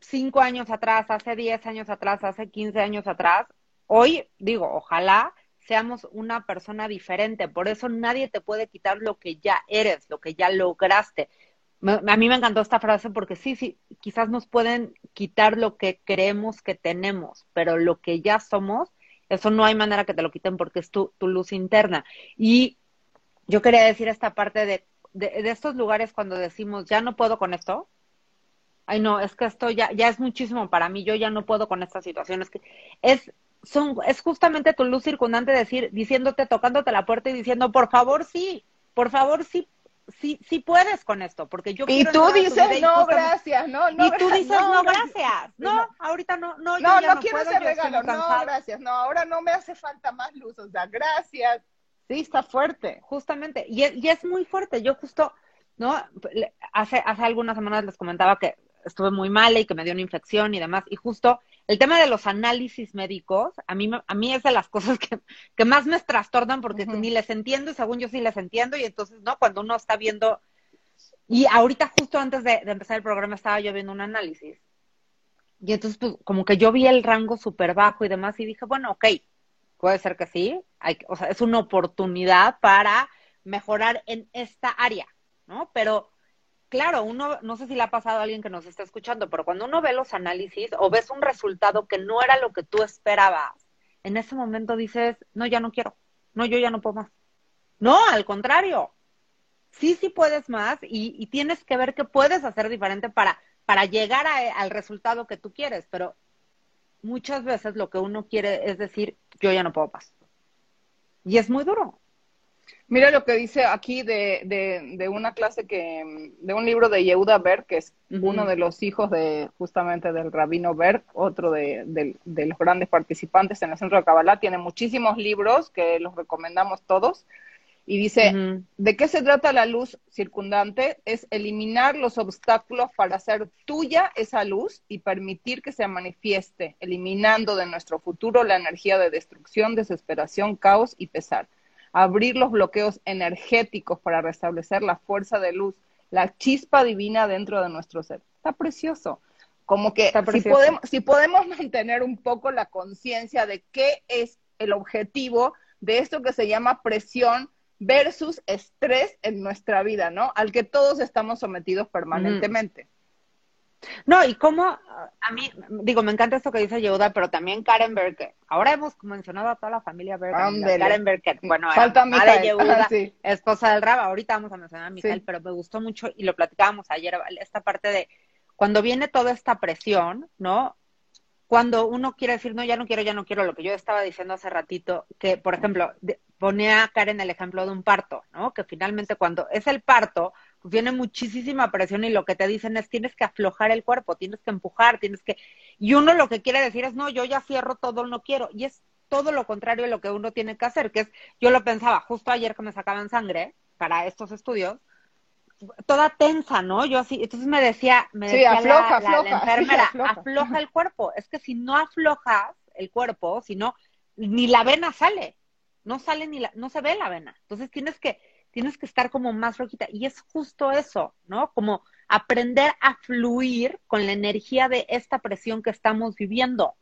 cinco 0.00 0.40
años 0.40 0.70
atrás, 0.70 1.06
hace 1.08 1.36
diez 1.36 1.64
años 1.66 1.88
atrás, 1.90 2.24
hace 2.24 2.50
quince 2.50 2.80
años 2.80 3.06
atrás, 3.06 3.46
hoy 3.86 4.28
digo, 4.38 4.68
ojalá 4.72 5.34
seamos 5.68 6.08
una 6.12 6.46
persona 6.46 6.88
diferente. 6.88 7.46
Por 7.46 7.68
eso 7.68 7.88
nadie 7.88 8.28
te 8.28 8.40
puede 8.40 8.68
quitar 8.68 8.98
lo 8.98 9.18
que 9.18 9.36
ya 9.36 9.62
eres, 9.68 10.06
lo 10.08 10.18
que 10.18 10.34
ya 10.34 10.48
lograste. 10.50 11.28
A 11.80 12.16
mí 12.16 12.28
me 12.28 12.34
encantó 12.34 12.60
esta 12.60 12.80
frase 12.80 13.10
porque 13.10 13.36
sí, 13.36 13.54
sí, 13.54 13.78
quizás 14.00 14.28
nos 14.28 14.46
pueden 14.46 14.94
quitar 15.12 15.56
lo 15.56 15.76
que 15.76 16.00
creemos 16.04 16.60
que 16.60 16.74
tenemos, 16.74 17.46
pero 17.52 17.76
lo 17.76 18.00
que 18.00 18.20
ya 18.20 18.40
somos, 18.40 18.90
eso 19.28 19.50
no 19.50 19.64
hay 19.64 19.76
manera 19.76 20.04
que 20.04 20.14
te 20.14 20.22
lo 20.22 20.32
quiten 20.32 20.56
porque 20.56 20.80
es 20.80 20.90
tu, 20.90 21.12
tu 21.18 21.28
luz 21.28 21.52
interna. 21.52 22.04
Y 22.36 22.78
yo 23.46 23.62
quería 23.62 23.84
decir 23.84 24.08
esta 24.08 24.34
parte 24.34 24.66
de, 24.66 24.86
de, 25.12 25.50
estos 25.50 25.76
lugares 25.76 26.12
cuando 26.12 26.36
decimos, 26.36 26.86
ya 26.86 27.00
no 27.00 27.14
puedo 27.14 27.38
con 27.38 27.54
esto. 27.54 27.88
Ay, 28.86 29.00
no, 29.00 29.20
es 29.20 29.36
que 29.36 29.44
esto 29.44 29.70
ya, 29.70 29.92
ya 29.92 30.08
es 30.08 30.18
muchísimo 30.18 30.70
para 30.70 30.88
mí, 30.88 31.04
yo 31.04 31.14
ya 31.14 31.30
no 31.30 31.46
puedo 31.46 31.68
con 31.68 31.82
esta 31.82 32.02
situación. 32.02 32.42
Es 32.42 32.50
que 32.50 32.60
es, 33.02 33.32
son, 33.62 33.98
es 34.06 34.20
justamente 34.20 34.72
tu 34.72 34.84
luz 34.84 35.04
circundante 35.04 35.52
decir, 35.52 35.90
diciéndote, 35.92 36.46
tocándote 36.46 36.90
la 36.90 37.06
puerta 37.06 37.30
y 37.30 37.34
diciendo, 37.34 37.70
por 37.70 37.90
favor, 37.90 38.24
sí, 38.24 38.64
por 38.94 39.10
favor, 39.10 39.44
sí, 39.44 39.68
sí, 40.20 40.40
sí 40.48 40.60
puedes 40.60 41.04
con 41.04 41.22
esto, 41.22 41.48
porque 41.48 41.74
yo 41.74 41.84
y 41.88 42.04
tú 42.04 42.32
dices 42.32 42.80
no, 42.80 43.06
gracias, 43.06 43.68
no, 43.68 43.90
no, 43.90 44.06
y 44.06 44.10
tú 44.18 44.30
dices 44.30 44.60
no, 44.60 44.82
gracias, 44.82 45.52
no, 45.58 45.88
ahorita 45.98 46.36
no, 46.36 46.58
no, 46.58 46.78
no, 46.78 47.00
no, 47.00 47.20
quiero 47.20 47.38
ese 47.38 47.58
regalo, 47.58 48.02
no, 48.02 48.40
gracias, 48.40 48.80
no, 48.80 48.90
ahora 48.90 49.24
no 49.24 49.42
me 49.42 49.52
hace 49.52 49.74
falta 49.74 50.12
más 50.12 50.34
luz, 50.34 50.58
o 50.58 50.68
sea, 50.68 50.86
gracias, 50.86 51.62
Sí, 52.08 52.20
está 52.20 52.42
fuerte. 52.42 53.00
Justamente, 53.02 53.66
y 53.68 53.82
es, 53.82 53.94
y 53.94 54.08
es 54.08 54.24
muy 54.24 54.46
fuerte. 54.46 54.82
Yo 54.82 54.94
justo, 54.94 55.32
¿no? 55.76 55.94
Hace, 56.72 57.02
hace 57.04 57.22
algunas 57.22 57.54
semanas 57.54 57.84
les 57.84 57.98
comentaba 57.98 58.38
que 58.38 58.56
estuve 58.84 59.10
muy 59.10 59.28
mala 59.28 59.60
y 59.60 59.66
que 59.66 59.74
me 59.74 59.84
dio 59.84 59.92
una 59.92 60.00
infección 60.00 60.54
y 60.54 60.58
demás, 60.58 60.84
y 60.88 60.96
justo 60.96 61.40
el 61.68 61.78
tema 61.78 62.00
de 62.00 62.08
los 62.08 62.26
análisis 62.26 62.94
médicos, 62.94 63.54
a 63.66 63.74
mí, 63.76 63.90
a 64.06 64.14
mí 64.14 64.34
es 64.34 64.42
de 64.42 64.50
las 64.50 64.68
cosas 64.68 64.98
que, 64.98 65.20
que 65.54 65.64
más 65.64 65.86
me 65.86 66.00
trastornan 66.00 66.60
porque 66.60 66.86
ni 66.86 67.10
les 67.10 67.30
entiendo 67.30 67.70
y 67.70 67.74
según 67.74 68.00
yo 68.00 68.08
sí 68.08 68.20
les 68.20 68.36
entiendo 68.36 68.76
y 68.76 68.84
entonces, 68.84 69.20
¿no? 69.22 69.38
Cuando 69.38 69.60
uno 69.60 69.76
está 69.76 69.96
viendo, 69.96 70.40
y 71.28 71.46
ahorita 71.46 71.92
justo 71.96 72.18
antes 72.18 72.42
de, 72.42 72.62
de 72.64 72.72
empezar 72.72 72.96
el 72.96 73.02
programa 73.04 73.36
estaba 73.36 73.60
yo 73.60 73.72
viendo 73.72 73.92
un 73.92 74.00
análisis 74.00 74.58
y 75.60 75.72
entonces 75.72 75.98
pues 75.98 76.14
como 76.24 76.44
que 76.44 76.56
yo 76.56 76.72
vi 76.72 76.86
el 76.86 77.02
rango 77.02 77.36
súper 77.36 77.74
bajo 77.74 78.04
y 78.04 78.08
demás 78.08 78.38
y 78.38 78.46
dije, 78.46 78.64
bueno, 78.64 78.92
ok, 78.92 79.06
puede 79.76 79.98
ser 79.98 80.16
que 80.16 80.26
sí, 80.26 80.60
hay, 80.78 80.98
o 81.08 81.16
sea, 81.16 81.28
es 81.28 81.40
una 81.40 81.58
oportunidad 81.58 82.58
para 82.60 83.08
mejorar 83.44 84.02
en 84.06 84.28
esta 84.32 84.68
área, 84.68 85.06
¿no? 85.46 85.70
Pero 85.74 86.10
claro, 86.68 87.02
uno, 87.02 87.38
no 87.42 87.56
sé 87.56 87.66
si 87.66 87.74
le 87.74 87.82
ha 87.82 87.90
pasado 87.90 88.18
a 88.18 88.22
alguien 88.22 88.42
que 88.42 88.50
nos 88.50 88.66
está 88.66 88.82
escuchando, 88.82 89.28
pero 89.30 89.44
cuando 89.44 89.64
uno 89.64 89.80
ve 89.80 89.92
los 89.92 90.14
análisis 90.14 90.70
o 90.78 90.90
ves 90.90 91.10
un 91.10 91.22
resultado 91.22 91.86
que 91.86 91.98
no 91.98 92.22
era 92.22 92.38
lo 92.38 92.52
que 92.52 92.62
tú 92.62 92.82
esperabas, 92.82 93.52
en 94.02 94.16
ese 94.16 94.34
momento 94.34 94.76
dices, 94.76 95.16
no, 95.34 95.46
ya 95.46 95.60
no 95.60 95.72
quiero, 95.72 95.96
no, 96.34 96.46
yo 96.46 96.58
ya 96.58 96.70
no 96.70 96.80
puedo 96.80 96.94
más. 96.94 97.10
No, 97.78 97.98
al 98.08 98.24
contrario, 98.24 98.92
sí, 99.70 99.94
sí 99.94 100.08
puedes 100.08 100.48
más 100.48 100.78
y, 100.82 101.26
tienes 101.26 101.64
que 101.64 101.76
ver 101.76 101.94
qué 101.94 102.04
puedes 102.04 102.44
hacer 102.44 102.68
diferente 102.68 103.10
para, 103.10 103.38
para 103.64 103.84
llegar 103.84 104.26
al 104.26 104.70
resultado 104.70 105.26
que 105.26 105.36
tú 105.36 105.52
quieres, 105.52 105.86
pero 105.90 106.16
muchas 107.02 107.44
veces 107.44 107.76
lo 107.76 107.90
que 107.90 107.98
uno 107.98 108.26
quiere 108.26 108.70
es 108.70 108.78
decir, 108.78 109.16
yo 109.40 109.52
ya 109.52 109.62
no 109.62 109.72
puedo 109.72 109.90
más. 109.92 110.12
Y 111.24 111.38
es 111.38 111.50
muy 111.50 111.64
duro. 111.64 112.00
Mira 112.90 113.10
lo 113.10 113.22
que 113.24 113.32
dice 113.32 113.66
aquí 113.66 114.02
de, 114.02 114.40
de, 114.46 114.96
de, 114.96 115.08
una 115.10 115.34
clase 115.34 115.66
que, 115.66 116.32
de 116.40 116.54
un 116.54 116.64
libro 116.64 116.88
de 116.88 117.04
Yehuda 117.04 117.36
Berg, 117.36 117.66
que 117.66 117.76
es 117.76 117.92
uno 118.08 118.46
de 118.46 118.56
los 118.56 118.82
hijos 118.82 119.10
de 119.10 119.50
justamente 119.58 120.10
del 120.14 120.32
rabino 120.32 120.74
Berg, 120.74 121.04
otro 121.12 121.50
de, 121.50 121.84
de, 121.86 122.46
los 122.46 122.58
grandes 122.58 122.88
participantes 122.88 123.60
en 123.60 123.72
el 123.72 123.78
centro 123.78 123.98
de 123.98 124.04
Kabbalah, 124.04 124.40
tiene 124.40 124.56
muchísimos 124.56 125.18
libros 125.18 125.68
que 125.68 126.00
los 126.00 126.16
recomendamos 126.16 126.80
todos. 126.80 127.26
Y 127.84 127.98
dice, 127.98 128.62
¿de 128.76 128.96
qué 128.96 129.08
se 129.08 129.22
trata 129.22 129.52
la 129.52 129.66
luz 129.66 129.98
circundante? 130.10 131.00
Es 131.04 131.26
eliminar 131.30 131.96
los 131.96 132.16
obstáculos 132.16 132.88
para 132.96 133.16
hacer 133.16 133.48
tuya 133.66 134.12
esa 134.14 134.44
luz 134.44 134.82
y 134.88 134.98
permitir 134.98 135.60
que 135.60 135.72
se 135.72 135.86
manifieste, 135.88 136.76
eliminando 136.80 137.54
de 137.54 137.66
nuestro 137.66 137.98
futuro 137.98 138.44
la 138.44 138.56
energía 138.56 138.98
de 138.98 139.10
destrucción, 139.10 139.74
desesperación, 139.74 140.56
caos 140.56 140.94
y 140.98 141.08
pesar. 141.08 141.48
Abrir 141.92 142.36
los 142.36 142.50
bloqueos 142.50 143.00
energéticos 143.04 143.98
para 144.00 144.22
restablecer 144.22 144.82
la 144.82 144.96
fuerza 144.96 145.38
de 145.38 145.52
luz, 145.52 145.74
la 146.10 146.36
chispa 146.36 146.84
divina 146.84 147.26
dentro 147.26 147.62
de 147.62 147.68
nuestro 147.68 148.02
ser. 148.02 148.20
Está 148.36 148.52
precioso. 148.52 149.20
Como 149.66 149.92
que 149.92 150.12
si 150.32 150.40
podemos, 150.40 150.80
si 150.84 151.00
podemos 151.00 151.46
mantener 151.46 152.02
un 152.02 152.16
poco 152.16 152.50
la 152.50 152.66
conciencia 152.66 153.46
de 153.46 153.62
qué 153.72 154.02
es 154.08 154.38
el 154.58 154.72
objetivo 154.72 155.54
de 155.80 155.98
esto 155.98 156.22
que 156.22 156.32
se 156.32 156.48
llama 156.48 156.82
presión, 156.82 157.50
versus 157.78 158.42
estrés 158.46 159.16
en 159.22 159.42
nuestra 159.42 159.82
vida, 159.82 160.10
¿no? 160.10 160.32
Al 160.34 160.52
que 160.52 160.64
todos 160.64 161.00
estamos 161.00 161.38
sometidos 161.40 161.88
permanentemente. 161.88 162.88
No, 164.06 164.24
y 164.24 164.34
cómo, 164.34 164.64
a 164.64 165.32
mí, 165.32 165.52
digo, 165.68 166.02
me 166.02 166.12
encanta 166.12 166.36
esto 166.36 166.50
que 166.50 166.58
dice 166.58 166.80
Yehuda, 166.80 167.12
pero 167.12 167.30
también 167.30 167.62
Karen 167.62 167.94
Berke. 167.94 168.34
Ahora 168.48 168.72
hemos 168.72 168.94
mencionado 169.02 169.48
a 169.48 169.56
toda 169.56 169.70
la 169.70 169.80
familia 169.80 170.16
Berke. 170.16 170.78
Karen 170.78 171.04
Berke, 171.04 171.38
bueno, 171.42 171.70
Falta 171.72 172.04
madre 172.04 172.42
Yehuda, 172.42 172.88
esposa 173.22 173.72
del 173.72 173.82
Rab. 173.82 174.00
Ahorita 174.00 174.34
vamos 174.34 174.52
a 174.52 174.56
mencionar 174.56 174.86
a 174.86 174.90
Miguel, 174.90 175.22
pero 175.22 175.40
me 175.40 175.52
gustó 175.52 175.80
mucho 175.80 176.08
y 176.16 176.24
lo 176.24 176.34
platicábamos 176.34 176.86
ayer, 176.90 177.14
esta 177.40 177.60
parte 177.60 177.88
de 177.88 178.08
cuando 178.56 178.82
viene 178.82 179.06
toda 179.06 179.30
esta 179.30 179.60
presión, 179.60 180.28
¿no? 180.38 180.76
Cuando 181.46 181.86
uno 181.86 182.14
quiere 182.14 182.34
decir, 182.34 182.54
no, 182.54 182.64
ya 182.64 182.76
no 182.76 182.86
quiero, 182.86 183.02
ya 183.02 183.14
no 183.14 183.24
quiero, 183.24 183.44
lo 183.44 183.54
que 183.54 183.62
yo 183.62 183.72
estaba 183.72 184.02
diciendo 184.02 184.34
hace 184.34 184.50
ratito, 184.50 185.06
que, 185.18 185.36
por 185.38 185.54
ejemplo, 185.54 185.94
ponía 186.38 186.90
Karen 186.92 187.20
el 187.20 187.30
ejemplo 187.30 187.64
de 187.64 187.72
un 187.72 187.82
parto, 187.82 188.24
¿no? 188.32 188.52
Que 188.52 188.64
finalmente 188.64 189.16
cuando 189.16 189.48
es 189.50 189.66
el 189.66 189.80
parto, 189.80 190.32
pues 190.60 190.72
viene 190.72 190.92
muchísima 190.92 191.70
presión 191.70 192.04
y 192.04 192.10
lo 192.10 192.24
que 192.24 192.34
te 192.34 192.46
dicen 192.46 192.76
es 192.76 192.88
tienes 192.88 193.14
que 193.14 193.24
aflojar 193.24 193.70
el 193.70 193.84
cuerpo, 193.84 194.16
tienes 194.16 194.40
que 194.40 194.50
empujar, 194.50 194.98
tienes 194.98 195.22
que... 195.22 195.36
Y 195.78 195.94
uno 195.94 196.14
lo 196.14 196.28
que 196.28 196.42
quiere 196.42 196.60
decir 196.60 196.84
es, 196.84 196.94
no, 196.94 197.08
yo 197.08 197.24
ya 197.24 197.40
cierro 197.40 197.76
todo, 197.76 198.06
no 198.06 198.22
quiero. 198.22 198.48
Y 198.52 198.64
es 198.64 198.82
todo 199.08 199.32
lo 199.32 199.46
contrario 199.46 199.84
de 199.84 199.90
lo 199.90 200.00
que 200.00 200.10
uno 200.10 200.32
tiene 200.32 200.56
que 200.56 200.66
hacer, 200.66 200.90
que 200.90 201.00
es, 201.00 201.08
yo 201.40 201.50
lo 201.50 201.64
pensaba 201.64 202.00
justo 202.00 202.30
ayer 202.30 202.54
que 202.54 202.62
me 202.62 202.72
sacaban 202.72 203.08
sangre 203.08 203.54
para 203.76 204.06
estos 204.06 204.32
estudios, 204.32 204.78
toda 205.86 206.10
tensa, 206.10 206.62
¿no? 206.62 206.84
Yo 206.84 206.98
así, 206.98 207.22
entonces 207.22 207.48
me 207.48 207.60
decía, 207.60 208.08
me 208.12 208.26
decía 208.26 208.60
la, 208.60 209.22
enfermera, 209.26 209.90
afloja 210.06 210.58
el 210.58 210.70
cuerpo. 210.70 211.12
Es 211.14 211.28
que 211.28 211.38
si 211.38 211.54
no 211.54 211.76
aflojas 211.76 212.54
el 212.74 212.90
cuerpo, 212.90 213.40
si 213.42 213.56
no, 213.56 213.74
ni 214.16 214.46
la 214.46 214.64
vena 214.64 214.92
sale 214.92 215.38
no 215.88 215.98
sale 215.98 216.26
ni 216.26 216.38
la, 216.38 216.52
no 216.54 216.68
se 216.68 216.82
ve 216.82 216.94
la 216.96 217.08
vena. 217.08 217.34
Entonces 217.40 217.70
tienes 217.70 217.98
que, 217.98 218.20
tienes 218.50 218.78
que 218.78 218.86
estar 218.86 219.10
como 219.10 219.32
más 219.32 219.58
rojita. 219.58 219.86
Y 219.92 220.06
es 220.06 220.20
justo 220.32 220.70
eso, 220.70 221.14
¿no? 221.26 221.52
Como 221.52 221.82
aprender 222.08 222.72
a 222.80 222.96
fluir 222.96 223.78
con 223.86 224.06
la 224.06 224.12
energía 224.12 224.68
de 224.68 224.86
esta 224.88 225.18
presión 225.18 225.62
que 225.62 225.70
estamos 225.70 226.16
viviendo. 226.16 226.74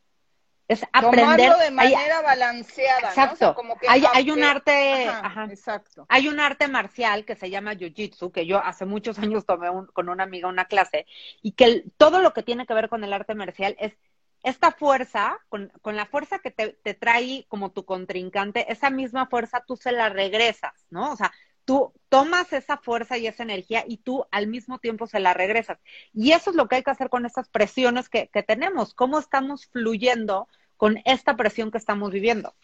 Es 0.68 0.84
aprender 0.92 1.52
de 1.56 1.70
manera 1.70 2.22
balanceada. 2.22 3.08
Exacto. 3.08 3.54
como 3.54 3.78
que 3.78 3.86
hay, 3.88 4.30
un 4.30 4.42
arte, 4.42 5.04
exacto. 5.48 6.06
Hay 6.08 6.26
un 6.26 6.40
arte 6.40 6.66
marcial 6.66 7.24
que 7.24 7.36
se 7.36 7.50
llama 7.50 7.74
Jiu-Jitsu, 7.74 8.32
que 8.32 8.46
yo 8.46 8.58
hace 8.58 8.84
muchos 8.84 9.18
años 9.20 9.46
tomé 9.46 9.68
con 9.92 10.08
una 10.08 10.24
amiga 10.24 10.48
una 10.48 10.64
clase, 10.64 11.06
y 11.40 11.52
que 11.52 11.84
todo 11.96 12.20
lo 12.20 12.32
que 12.32 12.42
tiene 12.42 12.66
que 12.66 12.74
ver 12.74 12.88
con 12.88 13.04
el 13.04 13.12
arte 13.12 13.34
marcial 13.34 13.76
es 13.78 13.96
esta 14.42 14.70
fuerza, 14.72 15.38
con, 15.48 15.72
con 15.82 15.96
la 15.96 16.06
fuerza 16.06 16.38
que 16.40 16.50
te, 16.50 16.68
te, 16.82 16.94
trae 16.94 17.46
como 17.48 17.70
tu 17.72 17.84
contrincante, 17.84 18.70
esa 18.70 18.90
misma 18.90 19.26
fuerza 19.26 19.64
tú 19.66 19.76
se 19.76 19.92
la 19.92 20.08
regresas, 20.08 20.86
¿no? 20.90 21.12
O 21.12 21.16
sea, 21.16 21.32
tú 21.66 21.92
tomas 22.08 22.50
esa 22.54 22.78
fuerza 22.78 23.18
y 23.18 23.26
esa 23.26 23.42
energía 23.42 23.84
y 23.86 23.98
tú 23.98 24.24
al 24.30 24.46
mismo 24.46 24.78
tiempo 24.78 25.06
se 25.06 25.20
la 25.20 25.34
regresas. 25.34 25.78
Y 26.14 26.32
eso 26.32 26.48
es 26.48 26.56
lo 26.56 26.66
que 26.68 26.76
hay 26.76 26.82
que 26.82 26.90
hacer 26.90 27.10
con 27.10 27.26
estas 27.26 27.50
presiones 27.50 28.08
que, 28.08 28.28
que 28.28 28.42
tenemos, 28.42 28.94
cómo 28.94 29.18
estamos 29.18 29.66
fluyendo 29.66 30.48
con 30.78 31.02
esta 31.04 31.36
presión 31.36 31.70
que 31.70 31.78
estamos 31.78 32.10
viviendo. 32.10 32.54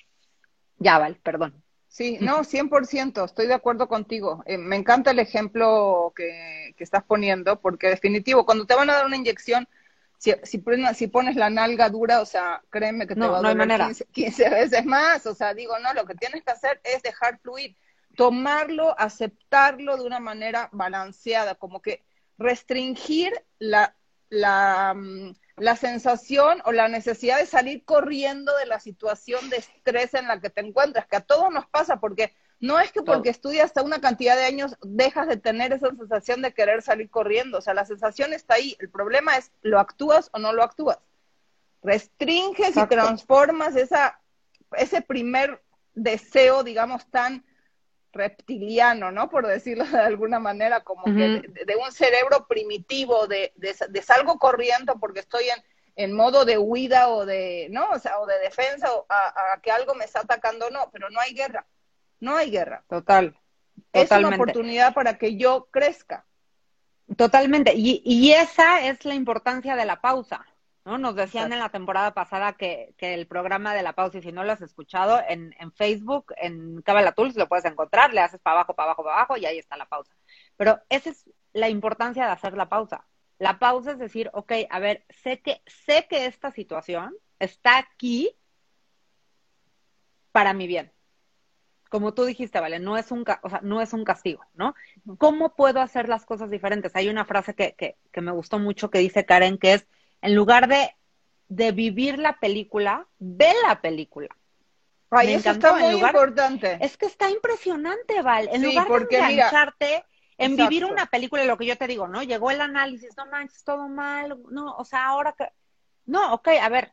Ya, 0.79 0.99
Val, 0.99 1.17
perdón. 1.23 1.63
Sí, 1.89 2.17
no, 2.23 2.39
100%, 2.45 3.25
estoy 3.25 3.47
de 3.47 3.55
acuerdo 3.55 3.89
contigo. 3.89 4.43
Eh, 4.47 4.57
me 4.57 4.77
encanta 4.77 5.11
el 5.11 5.19
ejemplo 5.19 6.15
que, 6.17 6.75
que 6.79 6.85
estás 6.85 7.05
poniendo, 7.05 7.61
porque 7.61 7.89
definitivo, 7.89 8.47
cuando 8.47 8.65
te 8.65 8.75
van 8.75 8.89
a 8.89 8.95
dar 8.95 9.07
una 9.07 9.17
inyección, 9.17 9.69
si, 10.23 10.33
si, 10.45 11.09
pones 11.09 11.35
la 11.35 11.51
nalga 11.51 11.89
dura, 11.89 12.21
o 12.21 12.25
sea, 12.25 12.63
créeme 12.71 13.09
que 13.09 13.17
te 13.17 13.21
va 13.21 13.39
a 13.39 13.43
doler 13.43 13.97
15, 14.13 14.51
veces 14.51 14.85
más. 14.85 15.27
O 15.27 15.35
sea, 15.35 15.53
digo, 15.53 15.77
no, 15.81 15.93
lo 15.95 16.07
que 16.07 16.15
tienes 16.15 16.45
que 16.45 16.53
hacer 16.53 16.81
es 16.85 17.03
dejar 17.03 17.41
fluir, 17.41 17.77
tomarlo, 18.17 18.99
aceptarlo 18.99 19.97
de 19.97 20.05
una 20.05 20.21
manera 20.21 20.69
balanceada, 20.73 21.55
como 21.55 21.81
que 21.83 22.05
restringir 22.39 23.33
la, 23.59 23.95
la, 24.29 24.95
mm, 24.95 25.35
la 25.57 25.77
sensación 25.77 26.63
o 26.65 26.73
la 26.73 26.89
necesidad 26.89 27.39
de 27.39 27.47
salir 27.47 27.85
corriendo 27.85 28.57
de 28.57 28.67
la 28.67 28.81
situación 28.81 29.49
de 29.51 29.59
estrés 29.59 30.15
en 30.15 30.27
la 30.27 30.41
que 30.41 30.51
te 30.51 30.61
encuentras, 30.61 31.07
que 31.07 31.17
a 31.17 31.21
todos 31.21 31.53
nos 31.53 31.67
pasa, 31.67 32.01
porque 32.01 32.35
no 32.61 32.79
es 32.79 32.93
que 32.93 33.03
porque 33.03 33.29
estudias 33.29 33.67
hasta 33.67 33.83
una 33.83 34.01
cantidad 34.01 34.37
de 34.37 34.45
años 34.45 34.77
dejas 34.83 35.27
de 35.27 35.37
tener 35.37 35.73
esa 35.73 35.91
sensación 35.91 36.43
de 36.43 36.55
querer 36.55 36.81
salir 36.81 37.11
corriendo, 37.11 37.59
o 37.59 37.61
sea, 37.61 37.75
la 37.75 37.85
sensación 37.85 38.33
está 38.33 38.55
ahí, 38.55 38.77
el 38.79 38.89
problema 38.89 39.37
es, 39.37 39.51
¿lo 39.63 39.81
actúas 39.81 40.31
o 40.33 40.39
no 40.39 40.53
lo 40.53 40.63
actúas? 40.63 40.99
Restringes 41.83 42.77
y 42.77 42.87
transformas 42.87 43.75
esa, 43.75 44.21
ese 44.77 45.03
primer 45.03 45.61
deseo, 45.95 46.63
digamos, 46.63 47.05
tan 47.11 47.45
reptiliano, 48.13 49.11
¿no? 49.11 49.31
Por 49.31 49.47
decirlo 49.47 49.85
de 49.85 50.01
alguna 50.01 50.39
manera, 50.39 50.85
como 50.85 51.05
que 51.05 51.43
de, 51.67 51.77
un 51.77 51.93
cerebro 51.93 52.47
primitivo, 52.47 53.27
de, 53.27 53.53
de, 53.57 54.03
salgo 54.03 54.39
corriendo 54.39 54.99
porque 54.99 55.21
estoy 55.21 55.45
en, 55.45 55.65
en, 55.97 56.13
modo 56.13 56.45
de 56.45 56.59
huida 56.59 57.09
o 57.09 57.25
de, 57.25 57.69
¿no? 57.71 57.91
O 57.91 57.99
sea, 57.99 58.21
o 58.21 58.27
de 58.27 58.39
defensa, 58.41 58.93
o 58.93 59.07
a, 59.09 59.61
que 59.63 59.71
algo 59.71 59.95
me 59.95 60.05
está 60.05 60.21
atacando, 60.21 60.71
no, 60.71 60.91
pero 60.93 61.11
no 61.11 61.21
hay 61.21 61.33
guerra, 61.33 61.67
no 62.21 62.37
hay 62.37 62.51
guerra. 62.51 62.85
Total. 62.89 63.37
Es 63.93 64.11
una 64.11 64.29
oportunidad 64.29 64.95
para 64.95 65.19
que 65.19 65.37
yo 65.37 65.69
crezca. 65.71 66.27
Totalmente. 67.17 67.73
Y, 67.75 68.03
y 68.05 68.33
esa 68.33 68.87
es 68.87 69.05
la 69.05 69.15
importancia 69.15 69.77
de 69.77 69.85
la 69.85 70.01
pausa. 70.01 70.47
¿No? 70.85 70.99
Nos 70.99 71.15
decían 71.15 71.53
en 71.53 71.61
la 71.61 71.69
temporada 71.69 72.13
pasada 72.13 72.55
que, 72.55 72.95
que, 72.97 73.15
el 73.15 73.27
programa 73.27 73.75
de 73.75 73.83
la 73.83 73.93
pausa, 73.93 74.19
y 74.19 74.23
si 74.23 74.33
no 74.33 74.45
lo 74.45 74.53
has 74.53 74.63
escuchado, 74.63 75.21
en, 75.29 75.55
en 75.59 75.73
Facebook, 75.73 76.33
en 76.37 76.83
Cabala 76.83 77.13
Tools 77.13 77.37
lo 77.37 77.49
puedes 77.49 77.65
encontrar, 77.65 78.13
le 78.13 78.21
haces 78.21 78.41
para 78.41 78.57
abajo, 78.57 78.75
para 78.75 78.87
abajo, 78.87 79.05
para 79.05 79.17
abajo 79.17 79.37
y 79.37 79.47
ahí 79.47 79.59
está 79.59 79.77
la 79.77 79.87
pausa. 79.87 80.15
Pero 80.57 80.81
esa 80.89 81.11
es 81.11 81.31
la 81.53 81.69
importancia 81.69 82.25
de 82.25 82.33
hacer 82.33 82.55
la 82.57 82.69
pausa. 82.69 83.07
La 83.39 83.59
pausa 83.59 83.93
es 83.93 83.99
decir, 83.99 84.31
ok, 84.33 84.53
a 84.71 84.79
ver, 84.79 85.05
sé 85.09 85.41
que, 85.41 85.63
sé 85.67 86.07
que 86.09 86.27
esta 86.27 86.51
situación 86.51 87.15
está 87.39 87.79
aquí 87.79 88.37
para 90.33 90.55
mi 90.55 90.67
bien. 90.67 90.93
Como 91.91 92.15
tú 92.15 92.25
dijiste, 92.25 92.59
vale, 92.59 92.79
no 92.79 92.97
es 92.97 93.11
un, 93.11 93.25
o 93.43 93.51
sea, 93.51 93.61
no 93.63 93.83
es 93.83 93.93
un 93.93 94.05
castigo, 94.05 94.43
¿no? 94.55 94.75
¿Cómo 95.19 95.55
puedo 95.55 95.81
hacer 95.81 96.09
las 96.09 96.25
cosas 96.25 96.51
diferentes? 96.51 96.97
Hay 96.97 97.09
una 97.09 97.27
frase 97.27 97.55
que, 97.55 97.75
que, 97.75 97.99
que 98.11 98.21
me 98.23 98.33
gustó 98.33 98.59
mucho 98.59 98.91
que 98.91 98.99
dice 98.99 99.27
Karen, 99.27 99.59
que 99.59 99.75
es, 99.75 99.87
en 100.23 100.35
lugar 100.35 100.69
de, 100.69 100.95
de 101.49 101.73
vivir 101.73 102.19
la 102.19 102.39
película, 102.39 103.07
ve 103.19 103.53
la 103.67 103.81
película. 103.81 104.29
Ay, 105.11 105.35
eso 105.35 105.51
está 105.51 105.75
muy 105.75 105.97
importante. 106.01 106.79
Es 106.81 106.97
que 106.97 107.05
está 107.05 107.29
impresionante, 107.29 108.23
Val. 108.23 108.49
En 108.51 108.63
lugar 108.63 108.89
de 109.07 109.19
engancharte 109.19 110.05
en 110.39 110.57
vivir 110.57 110.85
una 110.85 111.07
película, 111.07 111.45
lo 111.45 111.57
que 111.59 111.67
yo 111.67 111.77
te 111.77 111.87
digo, 111.87 112.09
¿no? 112.09 112.23
Llegó 112.23 112.51
el 112.51 112.61
análisis, 112.61 113.17
no 113.17 113.27
manches, 113.27 113.63
todo 113.65 113.89
mal, 113.89 114.39
no, 114.51 114.75
o 114.77 114.85
sea, 114.85 115.07
ahora 115.07 115.35
que... 115.37 115.49
No, 116.07 116.35
ok, 116.35 116.49
a 116.61 116.69
ver, 116.69 116.93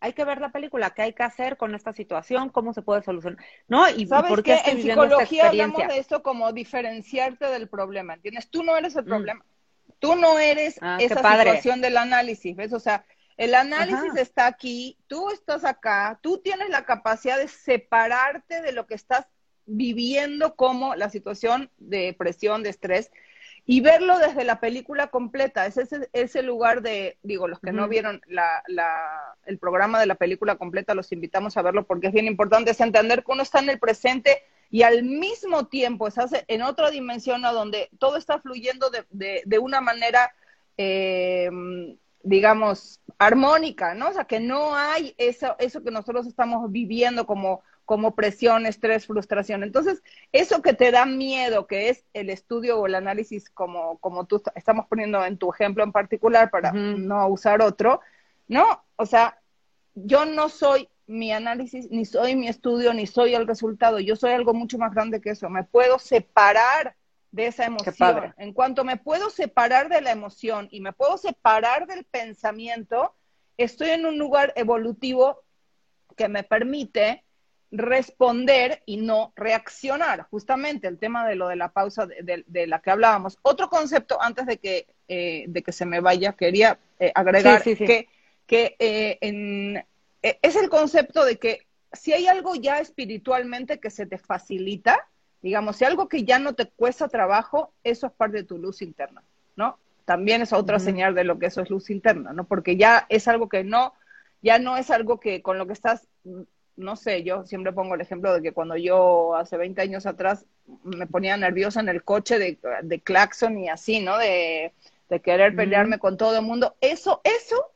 hay 0.00 0.12
que 0.12 0.24
ver 0.24 0.40
la 0.40 0.50
película, 0.50 0.90
qué 0.90 1.02
hay 1.02 1.12
que 1.14 1.22
hacer 1.22 1.56
con 1.56 1.74
esta 1.74 1.92
situación, 1.92 2.50
cómo 2.50 2.74
se 2.74 2.82
puede 2.82 3.02
solucionar, 3.02 3.42
¿no? 3.68 3.88
Y 3.88 4.06
¿Sabes 4.06 4.28
por 4.28 4.42
qué 4.42 4.60
en 4.66 4.82
psicología 4.82 5.48
hablamos 5.48 5.86
de 5.86 5.98
esto 5.98 6.22
como 6.22 6.52
diferenciarte 6.52 7.46
del 7.46 7.68
problema, 7.68 8.14
¿entiendes? 8.14 8.50
Tú 8.50 8.62
no 8.62 8.76
eres 8.76 8.96
el 8.96 9.04
mm. 9.04 9.08
problema. 9.08 9.44
Tú 10.02 10.16
no 10.16 10.40
eres 10.40 10.80
ah, 10.80 10.98
esa 11.00 11.38
situación 11.38 11.80
del 11.80 11.96
análisis, 11.96 12.56
¿ves? 12.56 12.72
O 12.72 12.80
sea, 12.80 13.04
el 13.36 13.54
análisis 13.54 14.16
está 14.16 14.48
aquí, 14.48 14.98
tú 15.06 15.30
estás 15.30 15.64
acá, 15.64 16.18
tú 16.20 16.38
tienes 16.38 16.70
la 16.70 16.84
capacidad 16.84 17.38
de 17.38 17.46
separarte 17.46 18.62
de 18.62 18.72
lo 18.72 18.88
que 18.88 18.94
estás 18.94 19.28
viviendo 19.64 20.56
como 20.56 20.96
la 20.96 21.08
situación 21.08 21.70
de 21.78 22.16
presión, 22.18 22.64
de 22.64 22.70
estrés, 22.70 23.12
y 23.64 23.80
verlo 23.80 24.18
desde 24.18 24.42
la 24.42 24.58
película 24.58 25.06
completa. 25.06 25.66
Es 25.66 25.76
ese, 25.76 26.10
ese 26.12 26.42
lugar 26.42 26.82
de, 26.82 27.16
digo, 27.22 27.46
los 27.46 27.60
que 27.60 27.70
no 27.70 27.86
vieron 27.86 28.20
la, 28.26 28.64
la, 28.66 29.36
el 29.46 29.58
programa 29.58 30.00
de 30.00 30.06
la 30.06 30.16
película 30.16 30.56
completa, 30.56 30.94
los 30.94 31.12
invitamos 31.12 31.56
a 31.56 31.62
verlo 31.62 31.86
porque 31.86 32.08
es 32.08 32.12
bien 32.12 32.26
importante, 32.26 32.72
es 32.72 32.80
entender 32.80 33.22
que 33.22 33.30
uno 33.30 33.44
está 33.44 33.60
en 33.60 33.70
el 33.70 33.78
presente 33.78 34.42
y 34.72 34.84
al 34.84 35.04
mismo 35.04 35.66
tiempo 35.66 36.08
estás 36.08 36.32
en 36.48 36.62
otra 36.62 36.90
dimensión 36.90 37.44
a 37.44 37.52
donde 37.52 37.90
todo 37.98 38.16
está 38.16 38.40
fluyendo 38.40 38.88
de, 38.88 39.42
de, 39.44 39.58
una 39.58 39.82
manera, 39.82 40.34
eh, 40.78 41.50
digamos, 42.22 42.98
armónica, 43.18 43.92
¿no? 43.92 44.08
O 44.08 44.12
sea, 44.14 44.24
que 44.24 44.40
no 44.40 44.74
hay 44.74 45.14
eso, 45.18 45.56
eso 45.58 45.84
que 45.84 45.90
nosotros 45.90 46.26
estamos 46.26 46.72
viviendo 46.72 47.26
como, 47.26 47.60
como 47.84 48.14
presión, 48.14 48.64
estrés, 48.64 49.06
frustración. 49.06 49.62
Entonces, 49.62 50.02
eso 50.32 50.62
que 50.62 50.72
te 50.72 50.90
da 50.90 51.04
miedo, 51.04 51.66
que 51.66 51.90
es 51.90 52.06
el 52.14 52.30
estudio 52.30 52.80
o 52.80 52.86
el 52.86 52.94
análisis, 52.94 53.50
como, 53.50 53.98
como 53.98 54.24
tú 54.24 54.42
estamos 54.54 54.86
poniendo 54.86 55.22
en 55.22 55.36
tu 55.36 55.52
ejemplo 55.52 55.84
en 55.84 55.92
particular 55.92 56.48
para 56.48 56.72
no 56.72 57.28
usar 57.28 57.60
otro, 57.60 58.00
¿no? 58.48 58.82
O 58.96 59.04
sea, 59.04 59.38
yo 59.94 60.24
no 60.24 60.48
soy 60.48 60.88
mi 61.06 61.32
análisis, 61.32 61.90
ni 61.90 62.04
soy 62.04 62.36
mi 62.36 62.48
estudio, 62.48 62.94
ni 62.94 63.06
soy 63.06 63.34
el 63.34 63.46
resultado. 63.46 63.98
Yo 64.00 64.16
soy 64.16 64.32
algo 64.32 64.54
mucho 64.54 64.78
más 64.78 64.94
grande 64.94 65.20
que 65.20 65.30
eso. 65.30 65.48
Me 65.50 65.64
puedo 65.64 65.98
separar 65.98 66.94
de 67.30 67.46
esa 67.46 67.64
emoción. 67.64 68.34
En 68.36 68.52
cuanto 68.52 68.84
me 68.84 68.96
puedo 68.96 69.30
separar 69.30 69.88
de 69.88 70.00
la 70.00 70.12
emoción 70.12 70.68
y 70.70 70.80
me 70.80 70.92
puedo 70.92 71.16
separar 71.18 71.86
del 71.86 72.04
pensamiento, 72.04 73.14
estoy 73.56 73.90
en 73.90 74.06
un 74.06 74.18
lugar 74.18 74.52
evolutivo 74.56 75.42
que 76.16 76.28
me 76.28 76.44
permite 76.44 77.24
responder 77.70 78.82
y 78.84 78.98
no 78.98 79.32
reaccionar. 79.34 80.26
Justamente 80.30 80.88
el 80.88 80.98
tema 80.98 81.26
de 81.26 81.36
lo 81.36 81.48
de 81.48 81.56
la 81.56 81.72
pausa 81.72 82.06
de, 82.06 82.66
la 82.66 82.80
que 82.80 82.90
hablábamos. 82.90 83.38
Otro 83.42 83.70
concepto, 83.70 84.20
antes 84.20 84.46
de 84.46 84.58
que, 84.58 84.86
eh, 85.08 85.46
de 85.48 85.62
que 85.62 85.72
se 85.72 85.86
me 85.86 86.00
vaya, 86.00 86.34
quería 86.34 86.78
eh, 86.98 87.12
agregar 87.14 87.62
que, 87.62 88.08
que 88.46 88.76
eh, 88.78 89.16
en, 89.22 89.82
es 90.22 90.56
el 90.56 90.68
concepto 90.68 91.24
de 91.24 91.36
que 91.38 91.66
si 91.92 92.12
hay 92.12 92.26
algo 92.26 92.54
ya 92.54 92.78
espiritualmente 92.78 93.80
que 93.80 93.90
se 93.90 94.06
te 94.06 94.18
facilita, 94.18 95.08
digamos, 95.42 95.76
si 95.76 95.84
algo 95.84 96.08
que 96.08 96.24
ya 96.24 96.38
no 96.38 96.54
te 96.54 96.66
cuesta 96.66 97.08
trabajo, 97.08 97.72
eso 97.84 98.06
es 98.06 98.12
parte 98.12 98.38
de 98.38 98.44
tu 98.44 98.58
luz 98.58 98.82
interna, 98.82 99.22
¿no? 99.56 99.78
También 100.04 100.42
es 100.42 100.52
otra 100.52 100.78
señal 100.78 101.14
de 101.14 101.24
lo 101.24 101.38
que 101.38 101.46
eso 101.46 101.60
es 101.60 101.70
luz 101.70 101.90
interna, 101.90 102.32
¿no? 102.32 102.44
Porque 102.44 102.76
ya 102.76 103.06
es 103.08 103.28
algo 103.28 103.48
que 103.48 103.64
no, 103.64 103.92
ya 104.40 104.58
no 104.58 104.76
es 104.76 104.90
algo 104.90 105.20
que 105.20 105.42
con 105.42 105.58
lo 105.58 105.66
que 105.66 105.72
estás, 105.72 106.08
no 106.76 106.96
sé, 106.96 107.22
yo 107.22 107.44
siempre 107.44 107.72
pongo 107.72 107.94
el 107.94 108.00
ejemplo 108.00 108.32
de 108.34 108.42
que 108.42 108.52
cuando 108.52 108.76
yo 108.76 109.36
hace 109.36 109.56
20 109.56 109.80
años 109.82 110.06
atrás 110.06 110.46
me 110.84 111.06
ponía 111.06 111.36
nerviosa 111.36 111.80
en 111.80 111.88
el 111.88 112.02
coche 112.04 112.38
de, 112.38 112.58
de 112.82 113.00
claxon 113.00 113.58
y 113.58 113.68
así, 113.68 114.00
¿no? 114.00 114.18
De, 114.18 114.72
de 115.08 115.20
querer 115.20 115.54
pelearme 115.54 115.98
con 115.98 116.16
todo 116.16 116.36
el 116.38 116.44
mundo. 116.44 116.76
Eso, 116.80 117.20
eso 117.24 117.71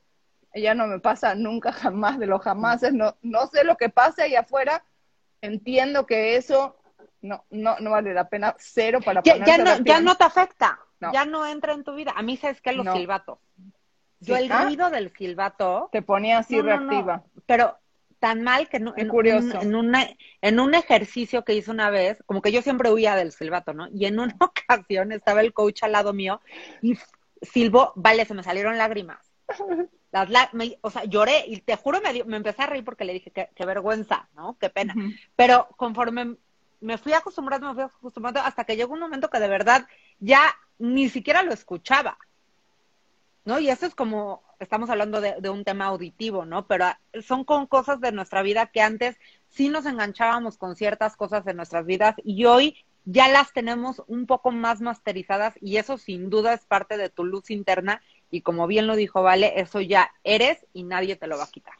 ya 0.62 0.74
no 0.74 0.86
me 0.86 0.98
pasa 0.98 1.34
nunca 1.34 1.72
jamás 1.72 2.18
de 2.18 2.26
los 2.26 2.42
jamases, 2.42 2.92
no, 2.92 3.16
no 3.22 3.46
sé 3.48 3.64
lo 3.64 3.76
que 3.76 3.88
pase 3.88 4.22
ahí 4.22 4.34
afuera, 4.34 4.84
entiendo 5.40 6.06
que 6.06 6.36
eso 6.36 6.76
no, 7.22 7.44
no, 7.50 7.78
no 7.80 7.90
vale 7.90 8.14
la 8.14 8.28
pena, 8.28 8.54
cero 8.58 9.00
para 9.04 9.22
ya, 9.22 9.44
ya 9.44 9.58
no, 9.58 9.78
ya 9.84 10.00
no 10.00 10.16
te 10.16 10.24
afecta, 10.24 10.78
ya 11.12 11.24
no 11.24 11.46
entra 11.46 11.72
en 11.72 11.84
tu 11.84 11.94
vida. 11.94 12.12
A 12.16 12.22
mí 12.22 12.36
sabes 12.36 12.60
que 12.60 12.72
los 12.72 12.86
silbatos. 12.96 13.38
Yo 14.20 14.36
el 14.36 14.48
ruido 14.48 14.90
del 14.90 15.12
silbato 15.12 15.90
te 15.92 16.02
ponía 16.02 16.38
así 16.38 16.60
reactiva. 16.60 17.22
pero 17.44 17.78
tan 18.18 18.42
mal 18.42 18.68
que 18.68 18.78
en, 18.78 18.92
en, 18.96 19.74
una, 19.74 20.06
en 20.40 20.58
un 20.58 20.74
ejercicio 20.74 21.44
que 21.44 21.54
hice 21.54 21.70
una 21.70 21.90
vez, 21.90 22.22
como 22.24 22.40
que 22.40 22.50
yo 22.50 22.62
siempre 22.62 22.90
huía 22.90 23.14
del 23.14 23.32
silbato, 23.32 23.74
¿no? 23.74 23.88
Y 23.92 24.06
en 24.06 24.18
una 24.18 24.34
ocasión 24.40 25.12
estaba 25.12 25.42
el 25.42 25.52
coach 25.52 25.82
al 25.82 25.92
lado 25.92 26.12
mío 26.12 26.40
y 26.80 26.98
silbó, 27.42 27.92
vale, 27.94 28.24
se 28.24 28.34
me 28.34 28.42
salieron 28.42 28.78
lágrimas. 28.78 29.18
Las 30.24 30.50
o 30.81 30.90
sea, 30.90 31.05
lloré 31.05 31.44
y 31.47 31.61
te 31.61 31.76
juro 31.76 32.01
me, 32.01 32.24
me 32.24 32.36
empecé 32.36 32.62
a 32.62 32.66
reír 32.66 32.84
porque 32.84 33.05
le 33.05 33.12
dije, 33.12 33.30
qué, 33.30 33.66
vergüenza, 33.66 34.28
¿no? 34.34 34.57
Qué 34.59 34.70
pena. 34.70 34.95
Pero 35.36 35.68
conforme 35.76 36.36
me 36.80 36.99
fui 36.99 37.12
acostumbrando, 37.12 37.68
me 37.68 37.74
fui 37.74 37.82
acostumbrando 37.82 38.40
hasta 38.40 38.64
que 38.64 38.76
llegó 38.76 38.95
un 38.95 39.01
momento 39.01 39.30
que 39.30 39.40
de 39.40 39.49
verdad 39.49 39.86
ya 40.18 40.55
ni 40.78 41.09
siquiera 41.09 41.43
lo 41.43 41.53
escuchaba, 41.53 42.18
¿no? 43.45 43.59
Y 43.59 43.68
eso 43.68 43.86
es 43.86 43.95
como, 43.95 44.43
estamos 44.61 44.90
hablando 44.90 45.20
de, 45.20 45.36
de 45.40 45.51
un 45.51 45.64
tema 45.64 45.86
auditivo, 45.86 46.45
¿no? 46.45 46.66
Pero 46.66 46.86
son 47.22 47.45
con 47.45 47.66
cosas 47.66 48.01
de 48.01 48.12
nuestra 48.12 48.43
vida 48.43 48.66
que 48.66 48.80
antes 48.80 49.18
sí 49.49 49.68
nos 49.68 49.86
enganchábamos 49.86 50.59
con 50.59 50.76
ciertas 50.76 51.16
cosas 51.16 51.45
de 51.45 51.55
nuestras 51.55 51.86
vidas 51.86 52.14
y 52.24 52.45
hoy 52.45 52.76
ya 53.07 53.28
las 53.28 53.53
tenemos 53.53 54.03
un 54.09 54.26
poco 54.26 54.51
más 54.51 54.80
masterizadas 54.80 55.55
y 55.61 55.76
eso 55.76 55.97
sin 55.97 56.28
duda 56.28 56.53
es 56.53 56.66
parte 56.66 56.97
de 56.97 57.09
tu 57.09 57.24
luz 57.24 57.51
interna 57.51 58.03
y 58.31 58.43
como 58.43 58.66
bien 58.66 58.87
lo 58.87 58.97
dijo 58.97 59.22
Vale, 59.22 59.61
eso 59.61 59.81
ya 59.81 60.11
eres 60.24 60.66
y 60.72 60.83
nadie 60.83 61.16
te 61.16 61.27
lo 61.27 61.39
va 61.39 61.45
a 61.45 61.51
quitar. 61.51 61.74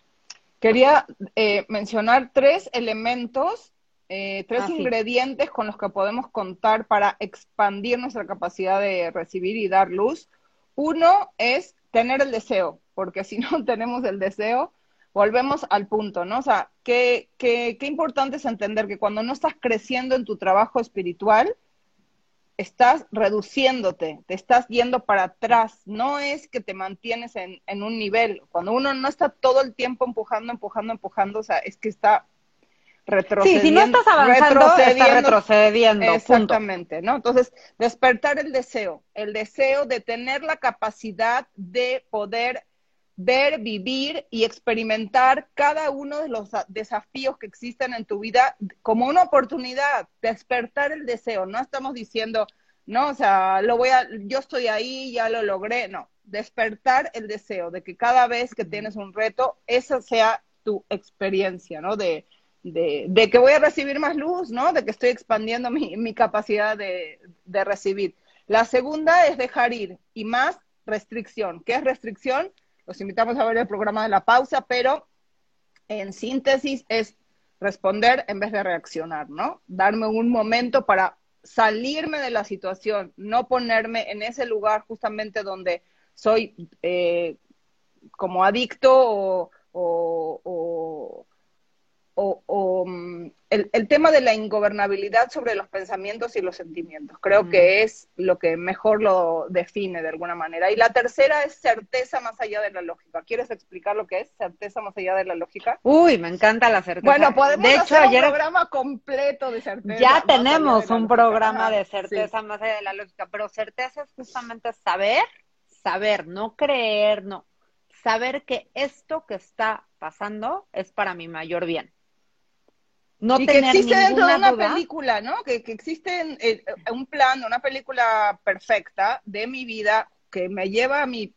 Quería 0.61 1.07
eh, 1.35 1.67
mencionar 1.69 2.31
tres 2.33 2.71
elementos, 2.73 3.73
eh, 4.09 4.45
tres 4.49 4.63
ah, 4.63 4.71
ingredientes 4.71 5.51
con 5.51 5.67
los 5.67 5.77
que 5.77 5.89
podemos 5.91 6.29
contar 6.29 6.87
para 6.87 7.17
expandir 7.21 7.99
nuestra 7.99 8.27
capacidad 8.27 8.81
de 8.81 9.11
recibir 9.11 9.57
y 9.57 9.69
dar 9.69 9.91
luz. 9.91 10.29
Uno 10.75 11.31
es 11.39 11.75
tener 11.91 12.23
el 12.23 12.31
deseo, 12.31 12.81
porque 12.95 13.25
si 13.25 13.39
no 13.39 13.49
tenemos 13.65 14.05
el 14.05 14.19
deseo, 14.19 14.73
volvemos 15.13 15.67
al 15.71 15.87
punto, 15.87 16.25
¿no? 16.25 16.39
O 16.39 16.43
sea, 16.43 16.71
qué, 16.83 17.31
qué, 17.39 17.77
qué 17.79 17.87
importante 17.87 18.37
es 18.37 18.45
entender 18.45 18.87
que 18.87 18.99
cuando 18.99 19.23
no 19.23 19.33
estás 19.33 19.55
creciendo 19.59 20.15
en 20.15 20.25
tu 20.25 20.37
trabajo 20.37 20.81
espiritual, 20.81 21.57
estás 22.57 23.07
reduciéndote, 23.13 24.21
te 24.27 24.35
estás 24.35 24.67
yendo 24.69 25.05
para 25.05 25.25
atrás, 25.25 25.83
no 25.85 26.19
es 26.19 26.49
que 26.49 26.61
te 26.61 26.75
mantienes 26.75 27.37
en, 27.37 27.61
en, 27.67 27.83
un 27.83 27.99
nivel. 27.99 28.43
Cuando 28.51 28.73
uno 28.73 28.95
no 28.95 29.09
está 29.09 29.29
todo 29.29 29.61
el 29.61 29.75
tiempo 29.75 30.07
empujando, 30.07 30.53
empujando, 30.53 30.93
empujando, 30.93 31.41
o 31.41 31.43
sea, 31.43 31.59
es 31.59 31.77
que 31.77 31.89
está 31.89 32.27
retrocediendo. 33.05 33.61
Sí, 33.61 33.69
si 33.69 33.75
no 33.75 33.81
estás 33.83 34.07
avanzando, 34.07 34.61
retrocediendo, 34.61 35.05
está 35.05 35.21
retrocediendo. 35.21 36.15
Exactamente, 36.15 37.03
¿no? 37.03 37.17
Entonces, 37.17 37.53
despertar 37.79 38.39
el 38.39 38.53
deseo, 38.53 39.03
el 39.15 39.33
deseo 39.33 39.85
de 39.85 40.01
tener 40.01 40.43
la 40.43 40.57
capacidad 40.57 41.47
de 41.55 42.05
poder 42.11 42.65
ver, 43.17 43.61
vivir 43.61 44.27
y 44.31 44.45
experimentar 44.45 45.49
cada 45.55 45.91
uno 45.91 46.21
de 46.21 46.29
los 46.29 46.51
desafíos 46.69 47.39
que 47.39 47.47
existen 47.47 47.95
en 47.95 48.05
tu 48.05 48.19
vida 48.21 48.57
como 48.83 49.07
una 49.07 49.23
oportunidad, 49.23 50.09
despertar 50.21 50.93
el 50.93 51.07
deseo. 51.07 51.47
No 51.47 51.59
estamos 51.59 51.95
diciendo, 51.95 52.47
no, 52.85 53.09
o 53.09 53.14
sea, 53.14 53.62
lo 53.62 53.77
voy 53.77 53.89
a, 53.89 54.07
yo 54.27 54.39
estoy 54.39 54.69
ahí, 54.69 55.12
ya 55.12 55.29
lo 55.29 55.43
logré. 55.43 55.89
No, 55.89 56.09
despertar 56.25 57.11
el 57.14 57.27
deseo 57.29 57.71
de 57.71 57.83
que 57.83 57.97
cada 57.97 58.27
vez 58.27 58.55
que 58.55 58.64
tienes 58.64 58.97
un 58.97 59.12
reto, 59.12 59.59
esa 59.67 60.01
sea 60.03 60.45
tu 60.62 60.85
experiencia, 60.91 61.81
¿no? 61.81 61.97
De, 61.97 62.27
de, 62.62 63.07
de 63.09 63.31
que 63.31 63.39
voy 63.39 63.53
a 63.53 63.61
recibir 63.61 63.99
más 63.99 64.17
luz, 64.17 64.51
¿no? 64.51 64.73
De 64.73 64.85
que 64.85 64.91
estoy 64.91 65.09
expandiendo 65.11 65.71
mi, 65.71 65.97
mi 65.97 66.14
capacidad 66.14 66.77
de, 66.77 67.21
de 67.45 67.64
recibir. 67.64 68.14
La 68.47 68.64
segunda 68.64 69.27
es 69.27 69.39
dejar 69.39 69.73
ir 69.73 69.99
y 70.14 70.25
más 70.25 70.59
restricción. 70.85 71.62
¿Qué 71.64 71.75
es 71.75 71.85
restricción? 71.85 72.53
Los 72.87 73.01
invitamos 73.01 73.37
a 73.37 73.45
ver 73.45 73.59
el 73.59 73.66
programa 73.66 74.03
de 74.03 74.09
la 74.09 74.24
pausa, 74.24 74.61
pero 74.62 75.07
en 75.89 76.12
síntesis 76.12 76.84
es 76.89 77.16
responder 77.61 78.24
en 78.28 78.41
vez 78.41 78.53
de 78.53 78.62
reaccionar, 78.62 79.30
¿no? 79.30 79.62
Darme 79.66 80.07
un 80.07 80.30
momento 80.30 80.87
para 80.87 81.18
salirme 81.43 82.18
de 82.18 82.30
la 82.30 82.45
situación, 82.45 83.12
no 83.16 83.49
ponerme 83.49 84.11
en 84.11 84.22
ese 84.22 84.47
lugar 84.47 84.84
justamente 84.87 85.43
donde 85.43 85.82
soy 86.14 86.55
eh, 86.82 87.37
como 88.12 88.45
adicto 88.45 88.93
o, 88.93 89.51
o, 89.72 91.26
o, 92.14 92.84
mm, 92.87 93.30
el, 93.51 93.71
el, 93.73 93.87
tema 93.87 94.11
de 94.11 94.21
la 94.21 94.35
ingobernabilidad 94.35 95.31
sobre 95.31 95.55
los 95.55 95.69
pensamientos 95.69 96.35
y 96.37 96.41
los 96.41 96.57
sentimientos. 96.57 97.19
Creo 97.21 97.49
que 97.49 97.83
es 97.83 98.09
lo 98.17 98.39
que 98.39 98.57
mejor 98.57 99.03
lo 99.03 99.47
define 99.49 100.03
de 100.03 100.09
alguna 100.09 100.35
manera. 100.35 100.71
Y 100.71 100.77
la 100.77 100.91
tercera 100.91 101.43
es 101.43 101.55
certeza 101.55 102.21
más 102.21 102.41
allá 102.41 102.61
de 102.61 102.73
la 102.73 102.83
lógica. 102.83 103.23
¿Quieres 103.23 103.51
explicar 103.51 103.95
lo 103.95 104.07
que 104.07 104.21
es 104.21 104.33
certeza 104.37 104.81
más 104.81 104.97
allá 104.97 105.15
de 105.15 105.25
la 105.25 105.35
lógica? 105.37 105.79
Uy, 105.83 106.19
me 106.19 106.29
encanta 106.29 106.71
la 106.71 106.83
certeza. 106.83 107.07
Bueno, 107.07 107.35
podemos 107.35 107.67
hacer 107.81 108.03
un 108.03 108.21
programa 108.21 108.69
completo 108.69 109.51
de 109.51 109.61
certeza. 109.61 110.01
Ya 110.01 110.25
tenemos 110.27 110.91
un 110.91 111.07
programa 111.07 111.71
de 111.71 111.85
certeza 111.85 112.43
más 112.43 112.61
allá 112.61 112.77
de 112.77 112.83
la 112.83 112.95
lógica, 112.95 113.29
pero 113.31 113.49
certeza 113.49 114.03
es 114.03 114.13
justamente 114.15 114.73
saber, 114.73 115.25
saber, 115.83 116.27
no 116.27 116.57
creer, 116.57 117.25
no. 117.25 117.47
Saber 118.03 118.45
que 118.45 118.71
esto 118.75 119.25
que 119.27 119.35
está 119.35 119.87
pasando 119.99 120.69
es 120.73 120.93
para 120.93 121.15
mi 121.15 121.29
mayor 121.29 121.65
bien 121.67 121.96
no 123.19 123.41
y 123.41 123.47
que 123.47 123.59
existe 123.59 123.97
dentro 123.97 124.27
de 124.27 124.35
una 124.35 124.57
película, 124.57 125.21
¿no? 125.21 125.43
Que, 125.43 125.62
que 125.62 125.73
existe 125.73 126.37
eh, 126.41 126.64
un 126.93 127.07
plan, 127.07 127.43
una 127.45 127.61
película 127.61 128.39
perfecta 128.45 129.23
de 129.25 129.47
mi 129.47 129.64
vida 129.64 130.09
que 130.31 130.49
me 130.49 130.69
lleva 130.69 131.03
a 131.03 131.07
mi 131.07 131.35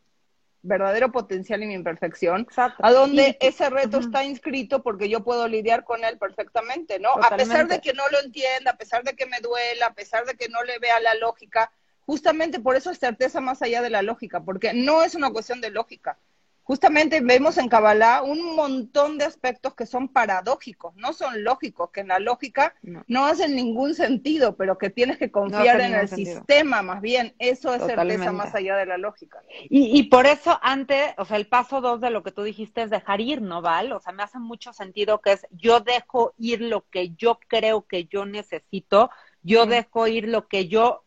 verdadero 0.61 1.11
potencial 1.11 1.63
y 1.63 1.67
mi 1.67 1.73
imperfección, 1.73 2.45
a 2.57 2.91
donde 2.91 3.37
ese 3.39 3.69
reto 3.69 3.99
está 3.99 4.25
inscrito 4.25 4.83
porque 4.83 5.07
yo 5.07 5.23
puedo 5.23 5.47
lidiar 5.47 5.85
con 5.85 6.03
él 6.03 6.17
perfectamente, 6.17 6.99
¿no? 6.99 7.11
A 7.13 7.35
pesar 7.37 7.67
de 7.67 7.79
que 7.79 7.93
no 7.93 8.07
lo 8.09 8.19
entienda, 8.19 8.71
a 8.71 8.77
pesar 8.77 9.03
de 9.03 9.15
que 9.15 9.25
me 9.25 9.39
duela, 9.39 9.87
a 9.87 9.93
pesar 9.93 10.25
de 10.25 10.35
que 10.35 10.49
no 10.49 10.61
le 10.63 10.77
vea 10.79 10.99
la 10.99 11.15
lógica, 11.15 11.71
justamente 12.01 12.59
por 12.59 12.75
eso 12.75 12.91
es 12.91 12.99
certeza 12.99 13.39
más 13.39 13.61
allá 13.61 13.81
de 13.81 13.89
la 13.89 14.01
lógica, 14.01 14.41
porque 14.43 14.73
no 14.73 15.03
es 15.03 15.15
una 15.15 15.31
cuestión 15.31 15.61
de 15.61 15.69
lógica, 15.69 16.17
justamente 16.69 17.19
vemos 17.21 17.57
en 17.57 17.67
Kabbalah 17.67 18.21
un 18.21 18.55
montón 18.55 19.17
de 19.17 19.25
aspectos 19.25 19.73
que 19.73 19.87
son 19.87 20.07
paradójicos, 20.07 20.95
no 20.97 21.13
son 21.13 21.43
lógicos, 21.43 21.89
que 21.89 22.01
en 22.01 22.09
la 22.09 22.19
lógica 22.19 22.75
no, 23.07 23.25
hacen 23.25 23.55
ningún 23.55 23.95
sentido, 23.95 24.55
pero 24.55 24.77
que 24.77 24.91
tienes 24.91 25.17
que 25.17 25.31
confiar 25.31 25.81
en 25.81 25.95
el 25.95 26.07
sistema 26.07 26.83
más 26.83 27.01
bien. 27.01 27.33
Eso 27.39 27.73
es 27.73 27.81
certeza 27.81 28.31
más 28.31 28.53
allá 28.53 28.77
de 28.77 28.85
la 28.85 28.99
lógica. 28.99 29.41
Y, 29.67 29.97
y 29.97 30.03
por 30.03 30.27
eso 30.27 30.59
antes, 30.61 31.15
o 31.17 31.25
sea, 31.25 31.37
el 31.37 31.47
paso 31.47 31.81
dos 31.81 32.01
de 32.01 32.11
lo 32.11 32.21
que 32.21 32.31
tú 32.31 32.43
dijiste 32.43 32.83
es 32.83 32.91
dejar 32.91 33.19
ir, 33.19 33.41
¿no, 33.41 33.63
Val? 33.63 33.91
O 33.91 33.99
sea, 33.99 34.13
me 34.13 34.21
hace 34.21 34.37
mucho 34.37 34.71
sentido 34.71 35.21
que 35.21 35.31
es 35.31 35.47
yo 35.49 35.79
dejo 35.79 36.35
ir 36.37 36.61
lo 36.61 36.87
que 36.87 37.15
yo 37.15 37.39
creo 37.47 37.87
que 37.87 38.05
yo 38.05 38.27
necesito, 38.27 39.09
yo 39.41 39.65
dejo 39.65 40.05
ir 40.05 40.27
lo 40.27 40.47
que 40.47 40.67
yo 40.67 41.03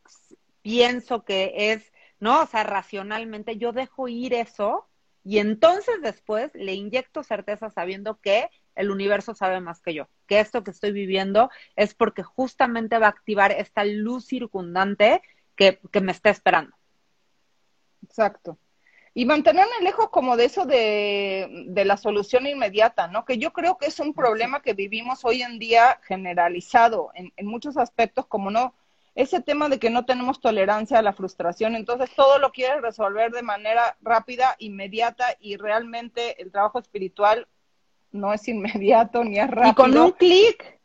pienso 0.63 1.25
que 1.25 1.53
es, 1.55 1.93
¿no? 2.19 2.43
O 2.43 2.47
sea, 2.47 2.65
racionalmente, 2.65 3.59
yo 3.59 3.71
dejo 3.71 4.09
ir 4.09 4.35
eso 4.35 4.89
y 5.25 5.39
entonces 5.39 5.95
después 6.03 6.51
le 6.55 6.75
inyecto 6.75 7.23
certeza 7.23 7.71
sabiendo 7.71 8.21
que 8.21 8.51
el 8.75 8.91
universo 8.91 9.35
sabe 9.35 9.61
más 9.61 9.81
que 9.81 9.95
yo, 9.95 10.09
que 10.27 10.41
esto 10.41 10.65
que 10.65 10.71
estoy 10.71 10.93
viviendo 10.93 11.51
es 11.77 11.95
porque 11.95 12.23
justamente 12.23 12.99
va 12.99 13.07
a 13.07 13.11
activar 13.11 13.53
esta 13.53 13.85
luz 13.85 14.27
circundante 14.27 15.23
que, 15.55 15.79
que 15.93 16.01
me 16.01 16.13
está 16.13 16.31
esperando. 16.31 16.75
Exacto. 18.03 18.59
Y 19.15 19.27
mantenerme 19.27 19.73
lejos 19.83 20.09
como 20.09 20.39
de 20.39 20.47
eso 20.47 20.65
de, 20.65 21.67
de, 21.69 21.85
la 21.85 21.99
solución 21.99 22.47
inmediata, 22.47 23.09
¿no? 23.09 23.27
Que 23.27 23.37
yo 23.37 23.53
creo 23.53 23.77
que 23.77 23.87
es 23.87 24.01
un 24.01 24.15
problema 24.15 24.63
que 24.63 24.73
vivimos 24.73 25.23
hoy 25.27 25.43
en 25.43 25.59
día 25.59 26.01
generalizado 26.05 27.11
en, 27.15 27.31
en 27.37 27.47
muchos 27.47 27.77
aspectos, 27.77 28.27
como 28.27 28.51
no, 28.51 28.75
ese 29.15 29.43
tema 29.43 29.69
de 29.69 29.79
que 29.79 29.91
no 29.91 30.05
tenemos 30.05 30.41
tolerancia 30.41 30.99
a 30.99 31.03
la 31.03 31.13
frustración, 31.13 31.77
entonces 31.77 32.11
todo 32.17 32.39
lo 32.39 32.51
quieres 32.51 32.81
resolver 32.81 33.31
de 33.31 33.43
manera 33.43 33.97
rápida, 34.01 34.57
inmediata 34.59 35.37
y 35.39 35.57
realmente 35.57 36.41
el 36.41 36.51
trabajo 36.51 36.79
espiritual 36.79 37.47
no 38.11 38.33
es 38.33 38.47
inmediato 38.49 39.25
ni 39.25 39.39
es 39.39 39.51
rápido. 39.51 39.71
Y 39.71 39.75
con 39.75 39.99
un 39.99 40.13
clic, 40.13 40.81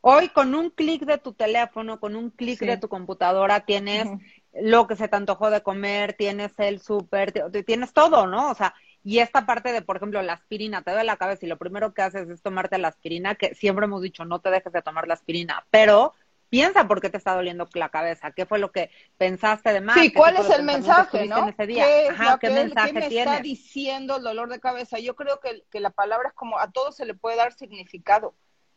hoy 0.00 0.28
con 0.28 0.54
un 0.54 0.70
clic 0.70 1.04
de 1.04 1.18
tu 1.18 1.32
teléfono, 1.32 1.98
con 1.98 2.14
un 2.16 2.30
clic 2.30 2.60
de 2.60 2.76
tu 2.76 2.88
computadora 2.88 3.60
tienes 3.60 4.08
lo 4.52 4.86
que 4.86 4.96
se 4.96 5.08
te 5.08 5.16
antojó 5.16 5.50
de 5.50 5.62
comer, 5.62 6.12
tienes 6.12 6.52
el 6.58 6.80
súper, 6.80 7.32
tienes 7.64 7.92
todo, 7.92 8.26
¿no? 8.26 8.50
O 8.50 8.54
sea, 8.54 8.74
y 9.04 9.18
esta 9.18 9.46
parte 9.46 9.72
de, 9.72 9.82
por 9.82 9.96
ejemplo, 9.96 10.22
la 10.22 10.34
aspirina, 10.34 10.82
te 10.82 10.92
duele 10.92 11.06
la 11.06 11.16
cabeza 11.16 11.44
y 11.44 11.48
lo 11.48 11.58
primero 11.58 11.92
que 11.92 12.02
haces 12.02 12.28
es 12.28 12.40
tomarte 12.40 12.78
la 12.78 12.88
aspirina, 12.88 13.34
que 13.34 13.54
siempre 13.54 13.86
hemos 13.86 14.00
dicho, 14.00 14.24
no 14.24 14.40
te 14.40 14.50
dejes 14.50 14.72
de 14.72 14.82
tomar 14.82 15.08
la 15.08 15.14
aspirina, 15.14 15.66
pero 15.70 16.12
piensa 16.52 16.86
por 16.86 17.00
qué 17.00 17.08
te 17.08 17.16
está 17.16 17.34
doliendo 17.34 17.66
la 17.72 17.88
cabeza, 17.88 18.32
qué 18.32 18.44
fue 18.44 18.58
lo 18.58 18.72
que 18.72 18.90
pensaste 19.16 19.72
de 19.72 19.80
más. 19.80 19.96
Sí, 19.96 20.12
¿cuál 20.12 20.36
es 20.36 20.50
el 20.50 20.64
mensaje, 20.64 21.26
no? 21.26 21.46
¿Qué, 21.56 22.08
Ajá, 22.10 22.38
¿qué 22.38 22.50
mensaje 22.50 22.92
me 22.92 23.06
está 23.06 23.40
diciendo 23.40 24.16
el 24.18 24.22
dolor 24.22 24.50
de 24.50 24.60
cabeza? 24.60 24.98
Yo 24.98 25.16
creo 25.16 25.40
que, 25.40 25.64
que, 25.70 25.80
la 25.80 25.88
palabra 25.88 26.28
es 26.28 26.34
como 26.34 26.58
a 26.58 26.70
todo 26.70 26.92
se 26.92 27.06
le 27.06 27.14
puede 27.14 27.36
dar 27.36 27.54
significado 27.54 28.34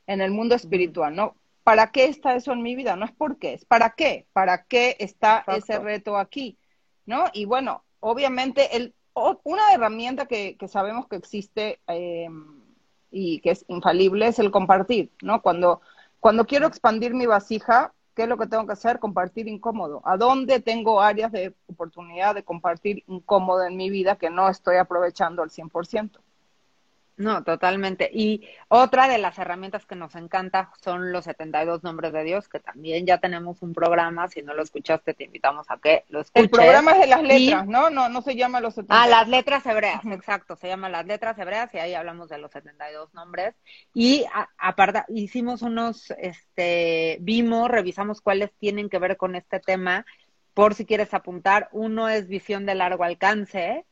en 0.07 0.21
el 0.21 0.31
mundo 0.31 0.55
espiritual, 0.55 1.17
¿no? 1.17 1.35
¿Para 1.63 1.91
qué 1.91 2.05
está 2.05 2.35
eso 2.35 2.53
en 2.53 2.61
mi 2.61 2.77
vida? 2.77 2.95
No 2.95 3.03
es 3.03 3.11
por 3.11 3.39
qué, 3.39 3.55
es 3.55 3.65
para 3.65 3.89
qué, 3.89 4.25
para 4.31 4.63
qué 4.63 4.95
está 4.99 5.43
ese 5.47 5.77
reto 5.77 6.17
aquí, 6.17 6.57
¿no? 7.05 7.25
Y 7.33 7.43
bueno, 7.43 7.83
obviamente 7.99 8.77
el, 8.77 8.93
una 9.43 9.73
herramienta 9.73 10.27
que, 10.27 10.55
que 10.55 10.69
sabemos 10.69 11.09
que 11.09 11.17
existe 11.17 11.81
eh, 11.89 12.29
y 13.11 13.41
que 13.41 13.51
es 13.51 13.65
infalible 13.67 14.27
es 14.27 14.39
el 14.39 14.49
compartir, 14.49 15.11
¿no? 15.21 15.41
Cuando 15.41 15.81
cuando 16.25 16.47
quiero 16.47 16.65
expandir 16.65 17.13
mi 17.13 17.27
vasija, 17.27 17.93
¿qué 18.15 18.23
es 18.23 18.27
lo 18.27 18.35
que 18.35 18.47
tengo 18.47 18.65
que 18.65 18.73
hacer? 18.73 18.97
Compartir 18.97 19.47
incómodo. 19.47 20.01
¿A 20.05 20.17
dónde 20.17 20.59
tengo 20.59 20.99
áreas 20.99 21.31
de 21.31 21.53
oportunidad 21.67 22.33
de 22.33 22.43
compartir 22.43 23.03
incómodo 23.05 23.63
en 23.63 23.77
mi 23.77 23.91
vida 23.91 24.15
que 24.15 24.31
no 24.31 24.49
estoy 24.49 24.77
aprovechando 24.77 25.43
al 25.43 25.51
100%? 25.51 26.24
No, 27.17 27.43
totalmente. 27.45 28.09
Y 28.13 28.45
otra 28.67 29.07
de 29.07 29.17
las 29.17 29.39
herramientas 29.39 29.85
que 29.85 29.95
nos 29.95 30.15
encanta 30.15 30.71
son 30.81 31.13
los 31.13 31.23
72 31.23 31.81
nombres 31.81 32.11
de 32.11 32.23
Dios, 32.25 32.49
que 32.49 32.59
también 32.59 33.05
ya 33.05 33.19
tenemos 33.19 33.61
un 33.61 33.73
programa. 33.73 34.27
Si 34.27 34.41
no 34.41 34.53
lo 34.53 34.63
escuchaste, 34.63 35.13
te 35.13 35.23
invitamos 35.23 35.65
a 35.69 35.77
que 35.77 36.03
lo 36.09 36.19
escuches. 36.19 36.43
El 36.43 36.49
programa 36.49 36.91
es 36.91 36.99
de 36.99 37.07
las 37.07 37.23
letras, 37.23 37.67
¿no? 37.67 37.89
No 37.89 38.09
no 38.09 38.21
se 38.21 38.35
llama 38.35 38.59
los 38.59 38.75
72. 38.75 39.01
Ah, 39.01 39.07
las 39.07 39.29
letras 39.29 39.65
hebreas, 39.65 40.03
exacto. 40.11 40.57
Se 40.57 40.67
llama 40.67 40.89
las 40.89 41.05
letras 41.05 41.37
hebreas 41.37 41.73
y 41.73 41.77
ahí 41.77 41.93
hablamos 41.93 42.27
de 42.27 42.37
los 42.37 42.51
72 42.51 43.13
nombres. 43.13 43.55
Y 43.93 44.25
aparte, 44.57 45.03
hicimos 45.07 45.61
unos, 45.61 46.11
este, 46.17 47.17
vimos, 47.21 47.69
revisamos 47.69 48.19
cuáles 48.19 48.51
tienen 48.59 48.89
que 48.89 48.99
ver 48.99 49.15
con 49.15 49.35
este 49.35 49.61
tema, 49.61 50.05
por 50.53 50.73
si 50.73 50.85
quieres 50.85 51.13
apuntar. 51.13 51.69
Uno 51.71 52.09
es 52.09 52.27
visión 52.27 52.65
de 52.65 52.75
largo 52.75 53.05
alcance 53.05 53.85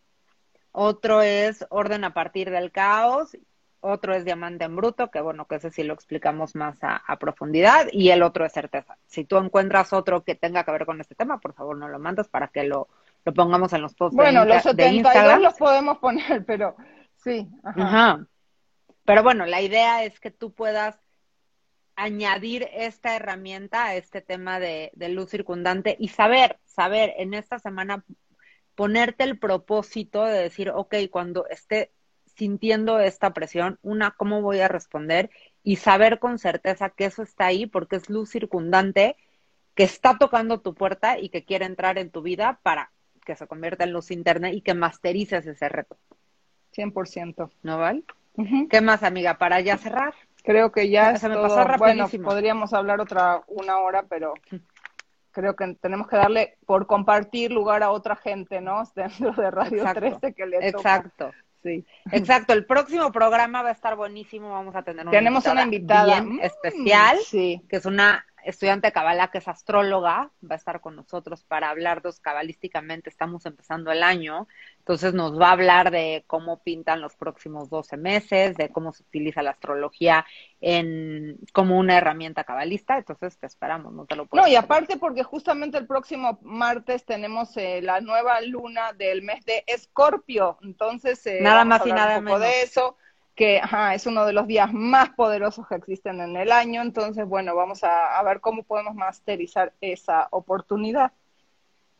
otro 0.73 1.21
es 1.21 1.65
orden 1.69 2.03
a 2.03 2.13
partir 2.13 2.49
del 2.49 2.71
caos, 2.71 3.37
otro 3.79 4.15
es 4.15 4.25
diamante 4.25 4.65
en 4.65 4.75
bruto, 4.75 5.11
que 5.11 5.21
bueno, 5.21 5.45
que 5.45 5.55
ese 5.55 5.69
sí 5.69 5.83
lo 5.83 5.93
explicamos 5.93 6.55
más 6.55 6.77
a, 6.81 7.17
profundidad, 7.19 7.87
y 7.91 8.09
el 8.09 8.23
otro 8.23 8.45
es 8.45 8.53
certeza. 8.53 8.97
Si 9.05 9.23
tú 9.23 9.37
encuentras 9.37 9.93
otro 9.93 10.23
que 10.23 10.35
tenga 10.35 10.63
que 10.63 10.71
ver 10.71 10.85
con 10.85 10.99
este 10.99 11.15
tema, 11.15 11.39
por 11.39 11.53
favor 11.53 11.77
no 11.77 11.87
lo 11.89 11.99
mandas 11.99 12.27
para 12.27 12.47
que 12.47 12.63
lo, 12.63 12.87
lo 13.23 13.33
pongamos 13.33 13.71
en 13.73 13.81
los 13.81 13.93
posts 13.93 14.15
bueno, 14.15 14.45
los 14.45 14.63
72 14.63 15.41
los 15.41 15.53
podemos 15.55 15.99
poner, 15.99 16.43
pero 16.45 16.75
sí. 17.17 17.47
Ajá. 17.63 18.25
Pero 19.05 19.21
bueno, 19.21 19.45
la 19.45 19.61
idea 19.61 20.03
es 20.03 20.19
que 20.19 20.31
tú 20.31 20.53
puedas 20.53 20.97
añadir 21.95 22.67
esta 22.73 23.15
herramienta 23.15 23.85
a 23.85 23.95
este 23.95 24.21
tema 24.21 24.59
de, 24.59 24.91
de 24.95 25.09
luz 25.09 25.29
circundante 25.29 25.95
y 25.99 26.07
saber, 26.07 26.57
saber 26.65 27.13
en 27.17 27.35
esta 27.35 27.59
semana 27.59 28.03
ponerte 28.75 29.23
el 29.23 29.37
propósito 29.37 30.25
de 30.25 30.39
decir, 30.39 30.69
ok, 30.69 30.95
cuando 31.11 31.47
esté 31.47 31.91
sintiendo 32.35 32.99
esta 32.99 33.33
presión, 33.33 33.77
una, 33.83 34.11
¿cómo 34.11 34.41
voy 34.41 34.59
a 34.59 34.67
responder? 34.67 35.29
Y 35.63 35.77
saber 35.77 36.19
con 36.19 36.39
certeza 36.39 36.89
que 36.89 37.05
eso 37.05 37.21
está 37.23 37.45
ahí 37.45 37.65
porque 37.67 37.97
es 37.97 38.09
luz 38.09 38.29
circundante 38.29 39.15
que 39.75 39.83
está 39.83 40.17
tocando 40.17 40.61
tu 40.61 40.73
puerta 40.73 41.19
y 41.19 41.29
que 41.29 41.43
quiere 41.43 41.65
entrar 41.65 41.97
en 41.97 42.09
tu 42.09 42.21
vida 42.21 42.59
para 42.63 42.91
que 43.25 43.35
se 43.35 43.47
convierta 43.47 43.83
en 43.83 43.93
luz 43.93 44.11
interna 44.11 44.51
y 44.51 44.61
que 44.61 44.73
masterices 44.73 45.45
ese 45.45 45.69
reto. 45.69 45.97
100%. 46.75 47.51
¿No 47.61 47.77
vale? 47.77 48.03
¿Qué 48.69 48.81
más, 48.81 49.03
amiga? 49.03 49.37
Para 49.37 49.61
ya 49.61 49.77
cerrar. 49.77 50.13
Creo 50.43 50.71
que 50.71 50.89
ya 50.89 51.15
se 51.17 51.29
me 51.29 51.35
pasó 51.35 51.65
Bueno, 51.77 52.09
podríamos 52.23 52.73
hablar 52.73 52.99
otra 52.99 53.43
una 53.47 53.79
hora, 53.79 54.03
pero 54.09 54.33
creo 55.33 55.55
que 55.55 55.75
tenemos 55.81 56.07
que 56.07 56.15
darle 56.15 56.57
por 56.65 56.87
compartir 56.87 57.51
lugar 57.51 57.83
a 57.83 57.91
otra 57.91 58.15
gente, 58.15 58.61
¿no? 58.61 58.83
Dentro 58.95 59.33
de 59.33 59.51
Radio 59.51 59.83
13 59.93 60.33
que 60.33 60.45
le 60.45 60.69
Exacto. 60.69 61.31
Sí. 61.61 61.85
Exacto, 62.11 62.51
el 62.51 62.65
próximo 62.65 63.11
programa 63.13 63.61
va 63.61 63.69
a 63.69 63.71
estar 63.71 63.95
buenísimo, 63.95 64.51
vamos 64.51 64.75
a 64.75 64.83
tener 64.83 65.03
una 65.03 65.11
Tenemos 65.11 65.45
una 65.45 65.63
invitada 65.63 66.19
bien 66.19 66.39
especial, 66.41 67.17
sí. 67.25 67.61
que 67.69 67.77
es 67.77 67.85
una 67.85 68.25
estudiante 68.45 68.87
de 68.87 68.91
Kabbalah, 68.91 69.29
que 69.29 69.37
es 69.39 69.47
astróloga, 69.47 70.31
va 70.43 70.55
a 70.55 70.55
estar 70.55 70.81
con 70.81 70.95
nosotros 70.95 71.43
para 71.43 71.69
hablarnos 71.69 72.19
cabalísticamente. 72.19 73.09
Estamos 73.09 73.45
empezando 73.45 73.91
el 73.91 74.03
año, 74.03 74.47
entonces 74.79 75.13
nos 75.13 75.39
va 75.39 75.49
a 75.49 75.51
hablar 75.53 75.91
de 75.91 76.23
cómo 76.27 76.61
pintan 76.61 77.01
los 77.01 77.15
próximos 77.15 77.69
12 77.69 77.97
meses, 77.97 78.57
de 78.57 78.69
cómo 78.69 78.91
se 78.91 79.03
utiliza 79.03 79.41
la 79.43 79.51
astrología 79.51 80.25
en 80.61 81.37
como 81.53 81.77
una 81.77 81.97
herramienta 81.97 82.43
cabalista. 82.43 82.97
Entonces 82.97 83.37
te 83.37 83.47
esperamos, 83.47 83.93
no 83.93 84.05
te 84.05 84.15
lo 84.15 84.25
puedo. 84.25 84.43
No, 84.43 84.49
y 84.49 84.55
aparte 84.55 84.97
porque 84.97 85.23
justamente 85.23 85.77
el 85.77 85.87
próximo 85.87 86.39
martes 86.41 87.05
tenemos 87.05 87.55
eh, 87.57 87.81
la 87.81 88.01
nueva 88.01 88.41
luna 88.41 88.93
del 88.93 89.21
mes 89.21 89.45
de 89.45 89.63
Escorpio, 89.67 90.57
entonces 90.61 91.25
eh, 91.25 91.39
nada 91.41 91.65
más 91.65 91.85
y 91.85 91.91
nada 91.91 92.21
menos 92.21 92.39
de 92.39 92.63
eso 92.63 92.97
que 93.35 93.61
es 93.93 94.05
uno 94.05 94.25
de 94.25 94.33
los 94.33 94.47
días 94.47 94.71
más 94.73 95.09
poderosos 95.09 95.67
que 95.67 95.75
existen 95.75 96.21
en 96.21 96.35
el 96.35 96.51
año. 96.51 96.81
Entonces, 96.81 97.27
bueno, 97.27 97.55
vamos 97.55 97.83
a, 97.83 98.21
ver 98.23 98.39
cómo 98.39 98.63
podemos 98.63 98.95
masterizar 98.95 99.73
esa 99.81 100.27
oportunidad. 100.31 101.11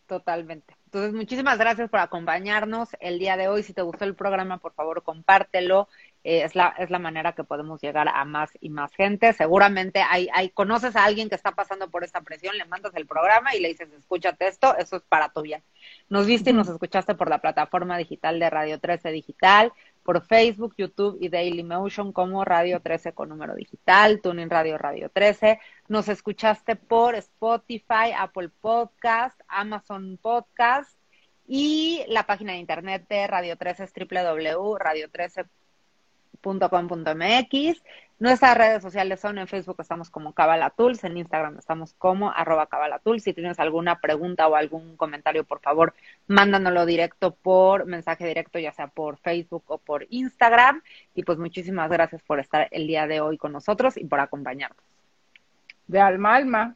Totalmente. 0.05 0.75
Entonces, 0.86 1.13
muchísimas 1.13 1.57
gracias 1.57 1.89
por 1.89 2.01
acompañarnos 2.01 2.89
el 2.99 3.17
día 3.17 3.36
de 3.36 3.47
hoy. 3.47 3.63
Si 3.63 3.73
te 3.73 3.81
gustó 3.81 4.05
el 4.05 4.13
programa, 4.15 4.59
por 4.59 4.73
favor, 4.73 5.01
compártelo. 5.01 5.88
Eh, 6.23 6.43
es, 6.43 6.55
la, 6.55 6.75
es 6.77 6.91
la 6.91 6.99
manera 6.99 7.34
que 7.34 7.43
podemos 7.43 7.81
llegar 7.81 8.07
a 8.07 8.23
más 8.25 8.51
y 8.61 8.69
más 8.69 8.93
gente. 8.93 9.34
Seguramente 9.34 10.03
hay, 10.07 10.29
hay, 10.34 10.49
conoces 10.49 10.95
a 10.95 11.03
alguien 11.03 11.29
que 11.29 11.36
está 11.36 11.53
pasando 11.53 11.89
por 11.89 12.03
esta 12.03 12.21
presión, 12.21 12.57
le 12.57 12.65
mandas 12.65 12.93
el 12.95 13.07
programa 13.07 13.55
y 13.55 13.59
le 13.59 13.69
dices, 13.69 13.91
escúchate 13.91 14.47
esto, 14.47 14.77
eso 14.77 14.97
es 14.97 15.03
para 15.03 15.29
tu 15.29 15.41
bien. 15.41 15.63
Nos 16.09 16.27
viste 16.27 16.51
y 16.51 16.53
nos 16.53 16.69
escuchaste 16.69 17.15
por 17.15 17.29
la 17.29 17.39
plataforma 17.39 17.97
digital 17.97 18.39
de 18.39 18.49
Radio 18.49 18.79
13 18.79 19.09
Digital 19.09 19.73
por 20.03 20.25
Facebook, 20.25 20.75
YouTube 20.77 21.17
y 21.19 21.29
Daily 21.29 21.63
Motion 21.63 22.11
como 22.11 22.43
Radio 22.45 22.81
13 22.81 23.13
con 23.13 23.29
número 23.29 23.55
digital, 23.55 24.21
Tuning 24.21 24.49
Radio 24.49 24.77
Radio 24.77 25.09
13. 25.09 25.59
Nos 25.87 26.09
escuchaste 26.09 26.75
por 26.75 27.15
Spotify, 27.15 28.11
Apple 28.17 28.49
Podcast, 28.61 29.39
Amazon 29.47 30.19
Podcast 30.21 30.99
y 31.47 32.03
la 32.07 32.25
página 32.25 32.53
de 32.53 32.59
internet 32.59 33.05
de 33.09 33.27
Radio 33.27 33.57
13 33.57 33.85
es 33.85 33.93
www.radio13.com.mx. 36.43 37.83
Nuestras 38.19 38.57
redes 38.57 38.81
sociales 38.81 39.19
son 39.19 39.37
en 39.37 39.47
Facebook 39.47 39.77
estamos 39.79 40.09
como 40.09 40.33
Cabalatools, 40.33 41.03
en 41.03 41.17
Instagram 41.17 41.57
estamos 41.57 41.93
como 41.93 42.31
arroba 42.31 42.67
Cabalatools. 42.67 43.23
Si 43.23 43.33
tienes 43.33 43.59
alguna 43.59 43.99
pregunta 43.99 44.47
o 44.47 44.55
algún 44.55 44.95
comentario, 44.95 45.43
por 45.43 45.59
favor, 45.59 45.93
mándanoslo 46.27 46.85
directo 46.85 47.35
por 47.35 47.85
mensaje 47.85 48.25
directo, 48.25 48.59
ya 48.59 48.71
sea 48.71 48.87
por 48.87 49.17
Facebook 49.17 49.63
o 49.67 49.77
por 49.77 50.05
Instagram. 50.09 50.81
Y 51.15 51.23
pues 51.23 51.37
muchísimas 51.37 51.89
gracias 51.89 52.21
por 52.23 52.39
estar 52.39 52.67
el 52.71 52.87
día 52.87 53.07
de 53.07 53.19
hoy 53.19 53.37
con 53.37 53.51
nosotros 53.51 53.97
y 53.97 54.05
por 54.05 54.19
acompañarnos. 54.19 54.83
De 55.87 55.99
alma 55.99 56.35
alma. 56.35 56.75